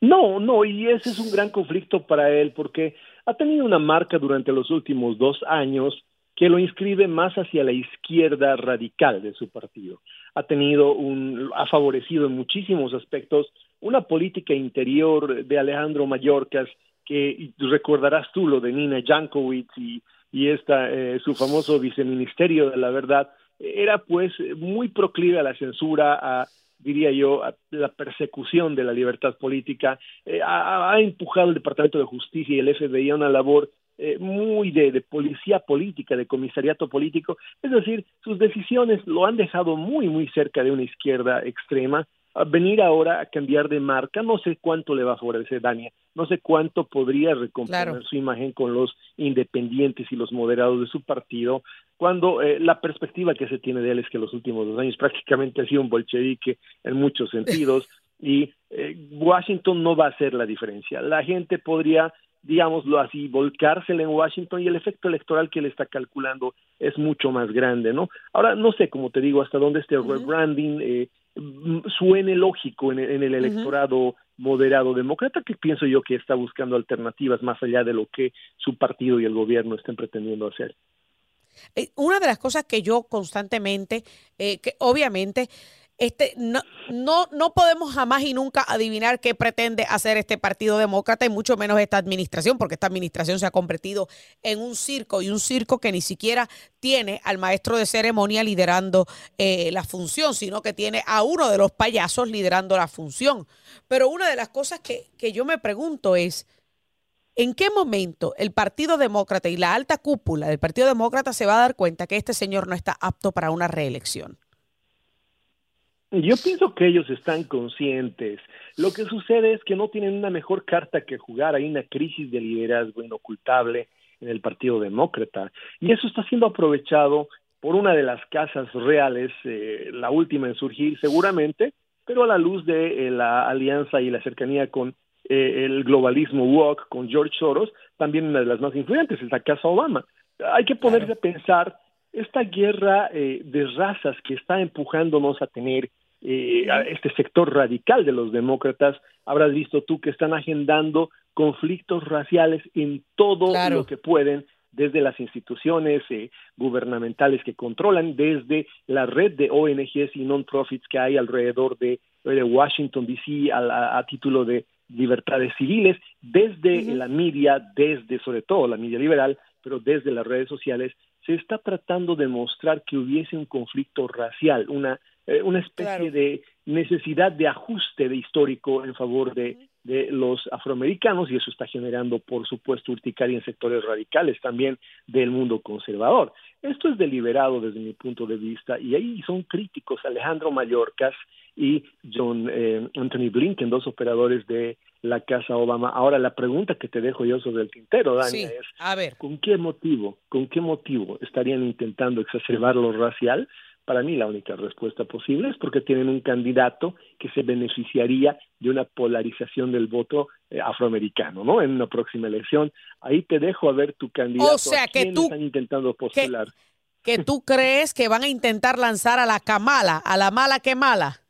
No, 0.00 0.40
no, 0.40 0.64
y 0.64 0.88
ese 0.88 1.10
es 1.10 1.18
un 1.18 1.30
gran 1.30 1.50
conflicto 1.50 2.06
para 2.06 2.30
él, 2.30 2.52
porque 2.52 2.96
ha 3.24 3.34
tenido 3.34 3.64
una 3.64 3.78
marca 3.78 4.18
durante 4.18 4.52
los 4.52 4.70
últimos 4.70 5.18
dos 5.18 5.38
años 5.46 5.94
que 6.34 6.50
lo 6.50 6.58
inscribe 6.58 7.08
más 7.08 7.34
hacia 7.34 7.64
la 7.64 7.72
izquierda 7.72 8.56
radical 8.56 9.22
de 9.22 9.32
su 9.32 9.48
partido. 9.48 10.02
Ha 10.34 10.42
tenido 10.42 10.92
un, 10.92 11.50
ha 11.54 11.66
favorecido 11.66 12.26
en 12.26 12.36
muchísimos 12.36 12.92
aspectos 12.92 13.46
una 13.80 14.02
política 14.02 14.54
interior 14.54 15.44
de 15.44 15.58
Alejandro 15.58 16.06
Mayorkas, 16.06 16.68
que 17.04 17.52
recordarás 17.58 18.26
tú 18.32 18.48
lo 18.48 18.60
de 18.60 18.72
Nina 18.72 19.02
Jankowicz 19.04 19.70
y, 19.76 20.02
esta, 20.48 20.90
eh, 20.90 21.18
su 21.24 21.34
famoso 21.34 21.78
viceministerio 21.78 22.70
de 22.70 22.76
la 22.76 22.90
verdad, 22.90 23.30
era 23.58 23.98
pues 23.98 24.32
muy 24.56 24.88
proclive 24.88 25.38
a 25.38 25.42
la 25.42 25.54
censura, 25.54 26.18
a 26.20 26.46
diría 26.78 27.10
yo, 27.10 27.42
a 27.42 27.54
la 27.70 27.88
persecución 27.88 28.74
de 28.74 28.84
la 28.84 28.92
libertad 28.92 29.36
política, 29.38 29.98
eh, 30.24 30.40
ha, 30.44 30.98
empujado 31.00 31.48
el 31.48 31.54
Departamento 31.54 31.98
de 31.98 32.04
Justicia 32.04 32.54
y 32.54 32.58
el 32.58 32.74
FBI 32.74 33.10
a 33.10 33.14
una 33.14 33.28
labor 33.28 33.70
eh, 33.98 34.18
muy 34.18 34.70
de, 34.72 35.00
policía 35.00 35.60
política, 35.60 36.16
de 36.16 36.26
comisariato 36.26 36.88
político, 36.88 37.38
es 37.62 37.70
decir, 37.70 38.04
sus 38.22 38.38
decisiones 38.38 39.06
lo 39.06 39.24
han 39.24 39.36
dejado 39.36 39.76
muy, 39.76 40.08
muy 40.08 40.28
cerca 40.28 40.62
de 40.62 40.70
una 40.70 40.82
izquierda 40.82 41.42
extrema. 41.44 42.06
Venir 42.44 42.82
ahora 42.82 43.20
a 43.20 43.26
cambiar 43.26 43.68
de 43.68 43.80
marca, 43.80 44.22
no 44.22 44.38
sé 44.38 44.58
cuánto 44.60 44.94
le 44.94 45.04
va 45.04 45.14
a 45.14 45.16
favorecer 45.16 45.60
Dania, 45.60 45.90
no 46.14 46.26
sé 46.26 46.38
cuánto 46.38 46.84
podría 46.84 47.34
recomponer 47.34 48.04
su 48.04 48.16
imagen 48.16 48.52
con 48.52 48.74
los 48.74 48.94
independientes 49.16 50.06
y 50.10 50.16
los 50.16 50.32
moderados 50.32 50.80
de 50.80 50.86
su 50.86 51.02
partido, 51.02 51.62
cuando 51.96 52.42
eh, 52.42 52.60
la 52.60 52.80
perspectiva 52.80 53.34
que 53.34 53.48
se 53.48 53.58
tiene 53.58 53.80
de 53.80 53.92
él 53.92 54.00
es 54.00 54.08
que 54.10 54.18
los 54.18 54.34
últimos 54.34 54.66
dos 54.66 54.78
años 54.78 54.96
prácticamente 54.98 55.62
ha 55.62 55.66
sido 55.66 55.80
un 55.80 55.88
bolchevique 55.88 56.58
en 56.84 56.94
muchos 56.94 57.30
sentidos 57.30 57.88
y 58.20 58.52
eh, 58.70 58.96
Washington 59.12 59.82
no 59.82 59.96
va 59.96 60.06
a 60.06 60.10
hacer 60.10 60.34
la 60.34 60.46
diferencia. 60.46 61.00
La 61.00 61.22
gente 61.22 61.58
podría 61.58 62.12
digámoslo 62.46 63.00
así, 63.00 63.26
volcársela 63.26 64.04
en 64.04 64.08
Washington 64.08 64.62
y 64.62 64.68
el 64.68 64.76
efecto 64.76 65.08
electoral 65.08 65.50
que 65.50 65.58
él 65.58 65.66
está 65.66 65.84
calculando 65.84 66.54
es 66.78 66.96
mucho 66.96 67.32
más 67.32 67.50
grande, 67.50 67.92
¿no? 67.92 68.08
Ahora, 68.32 68.54
no 68.54 68.70
sé, 68.72 68.88
como 68.88 69.10
te 69.10 69.20
digo, 69.20 69.42
hasta 69.42 69.58
dónde 69.58 69.80
este 69.80 69.96
rebranding 69.96 70.80
eh, 70.80 71.08
suene 71.98 72.34
lógico 72.34 72.92
en, 72.92 72.98
el 72.98 73.34
electorado 73.34 74.16
moderado 74.38 74.94
demócrata, 74.94 75.42
que 75.44 75.54
pienso 75.54 75.86
yo 75.86 76.02
que 76.02 76.14
está 76.14 76.34
buscando 76.34 76.76
alternativas 76.76 77.42
más 77.42 77.62
allá 77.62 77.84
de 77.84 77.92
lo 77.92 78.06
que 78.06 78.32
su 78.56 78.76
partido 78.76 79.20
y 79.20 79.24
el 79.24 79.34
gobierno 79.34 79.74
estén 79.74 79.96
pretendiendo 79.96 80.48
hacer. 80.48 80.76
Eh, 81.74 81.90
una 81.96 82.20
de 82.20 82.26
las 82.26 82.38
cosas 82.38 82.64
que 82.64 82.82
yo 82.82 83.04
constantemente, 83.04 84.04
eh, 84.38 84.58
que 84.58 84.74
obviamente 84.78 85.48
este, 85.98 86.34
no, 86.36 86.60
no, 86.90 87.26
no 87.32 87.54
podemos 87.54 87.94
jamás 87.94 88.22
y 88.22 88.34
nunca 88.34 88.64
adivinar 88.68 89.18
qué 89.18 89.34
pretende 89.34 89.84
hacer 89.88 90.18
este 90.18 90.36
Partido 90.36 90.76
Demócrata 90.76 91.24
y 91.24 91.30
mucho 91.30 91.56
menos 91.56 91.80
esta 91.80 91.96
administración, 91.96 92.58
porque 92.58 92.74
esta 92.74 92.86
administración 92.86 93.38
se 93.38 93.46
ha 93.46 93.50
convertido 93.50 94.08
en 94.42 94.60
un 94.60 94.76
circo 94.76 95.22
y 95.22 95.30
un 95.30 95.40
circo 95.40 95.78
que 95.78 95.92
ni 95.92 96.02
siquiera 96.02 96.48
tiene 96.80 97.20
al 97.24 97.38
maestro 97.38 97.78
de 97.78 97.86
ceremonia 97.86 98.44
liderando 98.44 99.06
eh, 99.38 99.70
la 99.72 99.84
función, 99.84 100.34
sino 100.34 100.60
que 100.60 100.74
tiene 100.74 101.02
a 101.06 101.22
uno 101.22 101.48
de 101.48 101.58
los 101.58 101.72
payasos 101.72 102.28
liderando 102.28 102.76
la 102.76 102.88
función. 102.88 103.46
Pero 103.88 104.08
una 104.08 104.28
de 104.28 104.36
las 104.36 104.50
cosas 104.50 104.80
que, 104.80 105.10
que 105.16 105.32
yo 105.32 105.44
me 105.44 105.58
pregunto 105.58 106.16
es, 106.16 106.46
¿En 107.38 107.52
qué 107.52 107.68
momento 107.68 108.32
el 108.38 108.50
Partido 108.50 108.96
Demócrata 108.96 109.50
y 109.50 109.58
la 109.58 109.74
alta 109.74 109.98
cúpula 109.98 110.48
del 110.48 110.58
Partido 110.58 110.86
Demócrata 110.86 111.34
se 111.34 111.44
va 111.44 111.58
a 111.58 111.60
dar 111.60 111.76
cuenta 111.76 112.06
que 112.06 112.16
este 112.16 112.32
señor 112.32 112.66
no 112.66 112.74
está 112.74 112.96
apto 112.98 113.30
para 113.30 113.50
una 113.50 113.68
reelección? 113.68 114.38
Yo 116.12 116.36
pienso 116.42 116.74
que 116.74 116.86
ellos 116.86 117.10
están 117.10 117.44
conscientes. 117.44 118.40
Lo 118.76 118.92
que 118.92 119.04
sucede 119.04 119.52
es 119.52 119.64
que 119.64 119.74
no 119.74 119.88
tienen 119.88 120.14
una 120.14 120.30
mejor 120.30 120.64
carta 120.64 121.00
que 121.00 121.18
jugar. 121.18 121.54
Hay 121.54 121.68
una 121.68 121.82
crisis 121.82 122.30
de 122.30 122.40
liderazgo 122.40 123.02
inocultable 123.02 123.88
en 124.20 124.28
el 124.28 124.40
Partido 124.40 124.80
Demócrata 124.80 125.52
y 125.80 125.92
eso 125.92 126.06
está 126.06 126.22
siendo 126.24 126.46
aprovechado 126.46 127.28
por 127.60 127.74
una 127.74 127.94
de 127.94 128.02
las 128.02 128.24
casas 128.26 128.72
reales, 128.72 129.32
eh, 129.44 129.90
la 129.92 130.10
última 130.10 130.46
en 130.46 130.54
surgir 130.54 130.98
seguramente, 131.00 131.74
pero 132.04 132.22
a 132.22 132.26
la 132.26 132.38
luz 132.38 132.64
de 132.64 133.08
eh, 133.08 133.10
la 133.10 133.48
alianza 133.48 134.00
y 134.00 134.10
la 134.10 134.22
cercanía 134.22 134.70
con 134.70 134.94
eh, 135.28 135.64
el 135.64 135.82
globalismo 135.82 136.44
woke, 136.44 136.88
con 136.88 137.08
George 137.08 137.34
Soros, 137.38 137.72
también 137.96 138.26
una 138.26 138.40
de 138.40 138.46
las 138.46 138.60
más 138.60 138.74
influyentes, 138.76 139.20
es 139.20 139.32
la 139.32 139.40
Casa 139.40 139.66
Obama. 139.66 140.04
Hay 140.52 140.64
que 140.64 140.76
ponerse 140.76 141.12
a 141.12 141.16
pensar 141.16 141.76
esta 142.16 142.42
guerra 142.44 143.10
eh, 143.12 143.42
de 143.44 143.66
razas 143.66 144.16
que 144.24 144.34
está 144.34 144.60
empujándonos 144.60 145.40
a 145.42 145.46
tener 145.46 145.90
eh, 146.22 146.66
a 146.70 146.80
este 146.80 147.12
sector 147.14 147.54
radical 147.54 148.04
de 148.06 148.12
los 148.12 148.32
demócratas, 148.32 148.96
habrás 149.26 149.52
visto 149.52 149.82
tú 149.82 150.00
que 150.00 150.10
están 150.10 150.32
agendando 150.32 151.10
conflictos 151.34 152.02
raciales 152.04 152.62
en 152.74 153.04
todo 153.16 153.52
lo 153.70 153.84
que 153.84 153.98
pueden, 153.98 154.46
desde 154.72 155.02
las 155.02 155.20
instituciones 155.20 156.02
eh, 156.08 156.30
gubernamentales 156.56 157.44
que 157.44 157.54
controlan, 157.54 158.16
desde 158.16 158.66
la 158.86 159.04
red 159.04 159.32
de 159.32 159.50
ONGs 159.50 160.16
y 160.16 160.24
non-profits 160.24 160.88
que 160.88 160.98
hay 160.98 161.16
alrededor 161.16 161.76
de, 161.78 162.00
Washington, 162.24 163.06
D.C. 163.06 163.52
A, 163.52 164.04
título 164.08 164.44
de 164.44 164.64
libertades 164.88 165.52
civiles, 165.56 165.96
desde 166.20 166.82
la 166.82 167.06
media, 167.06 167.62
desde 167.76 168.18
sobre 168.20 168.42
todo 168.42 168.66
la 168.66 168.76
media 168.76 168.98
liberal, 168.98 169.38
pero 169.62 169.78
desde 169.78 170.10
las 170.10 170.26
redes 170.26 170.48
sociales, 170.48 170.92
se 171.26 171.34
está 171.34 171.58
tratando 171.58 172.14
de 172.14 172.28
mostrar 172.28 172.82
que 172.84 172.96
hubiese 172.96 173.36
un 173.36 173.46
conflicto 173.46 174.06
racial, 174.06 174.66
una, 174.68 175.00
eh, 175.26 175.42
una 175.42 175.58
especie 175.58 176.10
de 176.12 176.42
necesidad 176.64 177.32
de 177.32 177.48
ajuste 177.48 178.08
de 178.08 178.16
histórico 178.16 178.84
en 178.84 178.94
favor 178.94 179.34
de, 179.34 179.58
de, 179.82 180.08
los 180.10 180.48
afroamericanos 180.52 181.30
y 181.30 181.36
eso 181.36 181.50
está 181.50 181.66
generando, 181.66 182.20
por 182.20 182.46
supuesto, 182.46 182.92
urticaria 182.92 183.36
en 183.36 183.44
sectores 183.44 183.84
radicales 183.84 184.40
también 184.40 184.78
del 185.06 185.30
mundo 185.30 185.60
conservador. 185.60 186.32
Esto 186.62 186.88
es 186.88 186.98
deliberado 186.98 187.60
desde 187.60 187.80
mi 187.80 187.92
punto 187.92 188.26
de 188.26 188.36
vista 188.36 188.78
y 188.78 188.94
ahí 188.94 189.20
son 189.22 189.42
críticos 189.42 190.00
Alejandro 190.04 190.50
Mayorkas 190.50 191.14
y 191.56 191.84
John 192.12 192.48
eh, 192.50 192.88
Anthony 192.96 193.30
Blinken, 193.30 193.70
dos 193.70 193.86
operadores 193.86 194.46
de 194.46 194.76
la 195.06 195.20
Casa 195.20 195.56
Obama. 195.56 195.90
Ahora 195.90 196.18
la 196.18 196.34
pregunta 196.34 196.74
que 196.74 196.88
te 196.88 197.00
dejo 197.00 197.24
yo 197.24 197.38
sobre 197.40 197.62
el 197.62 197.70
tintero, 197.70 198.14
Dani, 198.14 198.42
es 198.42 198.52
a 198.78 198.94
ver. 198.94 199.16
¿con 199.16 199.38
qué 199.38 199.56
motivo, 199.56 200.18
con 200.28 200.48
qué 200.48 200.60
motivo 200.60 201.18
estarían 201.22 201.62
intentando 201.62 202.20
exacerbar 202.20 202.76
lo 202.76 202.92
racial? 202.92 203.48
Para 203.84 204.02
mí 204.02 204.16
la 204.16 204.26
única 204.26 204.56
respuesta 204.56 205.04
posible 205.04 205.50
es 205.50 205.56
porque 205.58 205.80
tienen 205.80 206.08
un 206.08 206.20
candidato 206.20 206.96
que 207.20 207.30
se 207.30 207.42
beneficiaría 207.42 208.36
de 208.58 208.70
una 208.70 208.84
polarización 208.84 209.70
del 209.70 209.86
voto 209.86 210.28
eh, 210.50 210.60
afroamericano, 210.60 211.44
¿no? 211.44 211.62
En 211.62 211.70
una 211.70 211.86
próxima 211.86 212.26
elección. 212.26 212.72
Ahí 213.00 213.22
te 213.22 213.38
dejo 213.38 213.68
a 213.68 213.72
ver 213.72 213.92
tu 213.92 214.10
candidato. 214.10 214.54
O 214.54 214.58
sea, 214.58 214.88
que 214.88 215.12
tú 215.12 215.24
están 215.24 215.40
intentando 215.40 215.94
postular. 215.94 216.48
Que, 217.04 217.18
que 217.18 217.24
tú 217.24 217.44
crees 217.44 217.94
que 217.94 218.08
van 218.08 218.24
a 218.24 218.28
intentar 218.28 218.76
lanzar 218.76 219.20
a 219.20 219.26
la 219.26 219.38
Kamala, 219.38 219.98
a 219.98 220.16
la 220.16 220.32
mala 220.32 220.58
que 220.58 220.74
mala. 220.74 221.20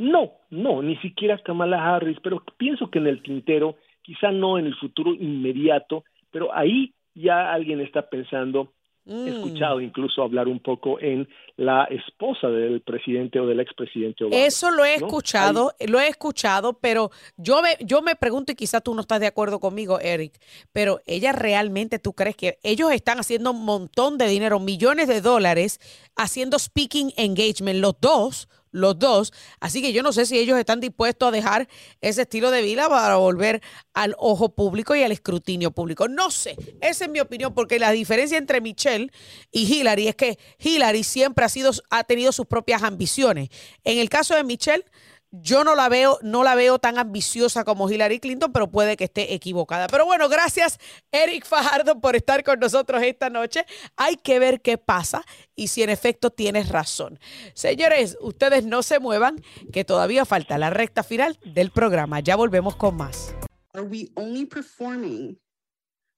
No, 0.00 0.32
no, 0.48 0.80
ni 0.80 0.96
siquiera 0.96 1.36
Kamala 1.36 1.94
Harris, 1.94 2.16
pero 2.22 2.42
pienso 2.56 2.90
que 2.90 2.98
en 2.98 3.06
el 3.06 3.22
tintero, 3.22 3.76
quizá 4.00 4.32
no 4.32 4.58
en 4.58 4.64
el 4.64 4.74
futuro 4.76 5.12
inmediato, 5.12 6.04
pero 6.30 6.54
ahí 6.54 6.94
ya 7.14 7.52
alguien 7.52 7.82
está 7.82 8.08
pensando, 8.08 8.72
he 9.04 9.12
mm. 9.12 9.28
escuchado 9.28 9.78
incluso 9.78 10.22
hablar 10.22 10.48
un 10.48 10.60
poco 10.60 10.98
en 11.00 11.28
la 11.58 11.84
esposa 11.84 12.48
del 12.48 12.80
presidente 12.80 13.40
o 13.40 13.46
del 13.46 13.60
expresidente 13.60 14.24
Obama. 14.24 14.42
Eso 14.42 14.70
lo 14.70 14.86
he 14.86 14.94
escuchado, 14.94 15.72
lo 15.86 16.00
he 16.00 16.08
escuchado, 16.08 16.78
pero 16.80 17.10
yo 17.36 17.60
me, 17.60 17.76
yo 17.80 18.00
me 18.00 18.16
pregunto, 18.16 18.52
y 18.52 18.54
quizá 18.54 18.80
tú 18.80 18.94
no 18.94 19.02
estás 19.02 19.20
de 19.20 19.26
acuerdo 19.26 19.60
conmigo, 19.60 20.00
Eric, 20.00 20.40
pero 20.72 21.00
ella 21.06 21.32
realmente, 21.32 21.98
¿tú 21.98 22.14
crees 22.14 22.36
que 22.36 22.58
ellos 22.62 22.90
están 22.90 23.18
haciendo 23.18 23.50
un 23.50 23.66
montón 23.66 24.16
de 24.16 24.28
dinero, 24.28 24.60
millones 24.60 25.08
de 25.08 25.20
dólares, 25.20 25.78
haciendo 26.16 26.58
speaking 26.58 27.12
engagement, 27.18 27.80
los 27.80 28.00
dos? 28.00 28.48
Los 28.70 28.98
dos. 28.98 29.32
Así 29.60 29.82
que 29.82 29.92
yo 29.92 30.02
no 30.02 30.12
sé 30.12 30.26
si 30.26 30.38
ellos 30.38 30.58
están 30.58 30.80
dispuestos 30.80 31.28
a 31.28 31.32
dejar 31.32 31.68
ese 32.00 32.22
estilo 32.22 32.50
de 32.50 32.62
vida 32.62 32.88
para 32.88 33.16
volver 33.16 33.62
al 33.94 34.14
ojo 34.18 34.54
público 34.54 34.94
y 34.94 35.02
al 35.02 35.12
escrutinio 35.12 35.70
público. 35.70 36.08
No 36.08 36.30
sé, 36.30 36.56
esa 36.80 37.04
es 37.04 37.10
mi 37.10 37.20
opinión, 37.20 37.54
porque 37.54 37.78
la 37.78 37.90
diferencia 37.90 38.38
entre 38.38 38.60
Michelle 38.60 39.10
y 39.50 39.62
Hillary 39.72 40.08
es 40.08 40.16
que 40.16 40.38
Hillary 40.58 41.04
siempre 41.04 41.44
ha, 41.44 41.48
sido, 41.48 41.72
ha 41.90 42.04
tenido 42.04 42.32
sus 42.32 42.46
propias 42.46 42.82
ambiciones. 42.82 43.48
En 43.84 43.98
el 43.98 44.08
caso 44.08 44.34
de 44.34 44.44
Michelle, 44.44 44.84
yo 45.32 45.62
no 45.62 45.74
la 45.74 45.88
veo, 45.88 46.18
no 46.22 46.42
la 46.42 46.54
veo 46.54 46.78
tan 46.78 46.98
ambiciosa 46.98 47.64
como 47.64 47.88
Hillary 47.88 48.18
Clinton, 48.18 48.52
pero 48.52 48.70
puede 48.70 48.96
que 48.96 49.04
esté 49.04 49.34
equivocada. 49.34 49.86
Pero 49.86 50.04
bueno, 50.04 50.28
gracias 50.28 50.78
Eric 51.12 51.46
Fajardo 51.46 52.00
por 52.00 52.16
estar 52.16 52.42
con 52.42 52.58
nosotros 52.58 53.02
esta 53.02 53.30
noche. 53.30 53.64
Hay 53.96 54.16
que 54.16 54.38
ver 54.38 54.60
qué 54.60 54.76
pasa 54.78 55.24
y 55.54 55.68
si 55.68 55.82
en 55.82 55.90
efecto 55.90 56.30
tienes 56.30 56.68
razón. 56.68 57.20
Señores, 57.54 58.16
ustedes 58.20 58.64
no 58.64 58.82
se 58.82 58.98
muevan, 58.98 59.42
que 59.72 59.84
todavía 59.84 60.24
falta 60.24 60.58
la 60.58 60.70
recta 60.70 61.02
final 61.02 61.38
del 61.44 61.70
programa. 61.70 62.20
Ya 62.20 62.36
volvemos 62.36 62.76
con 62.76 62.96
más. 62.96 63.34
Are 63.72 63.84
we 63.84 64.08
only 64.16 64.46
performing 64.46 65.38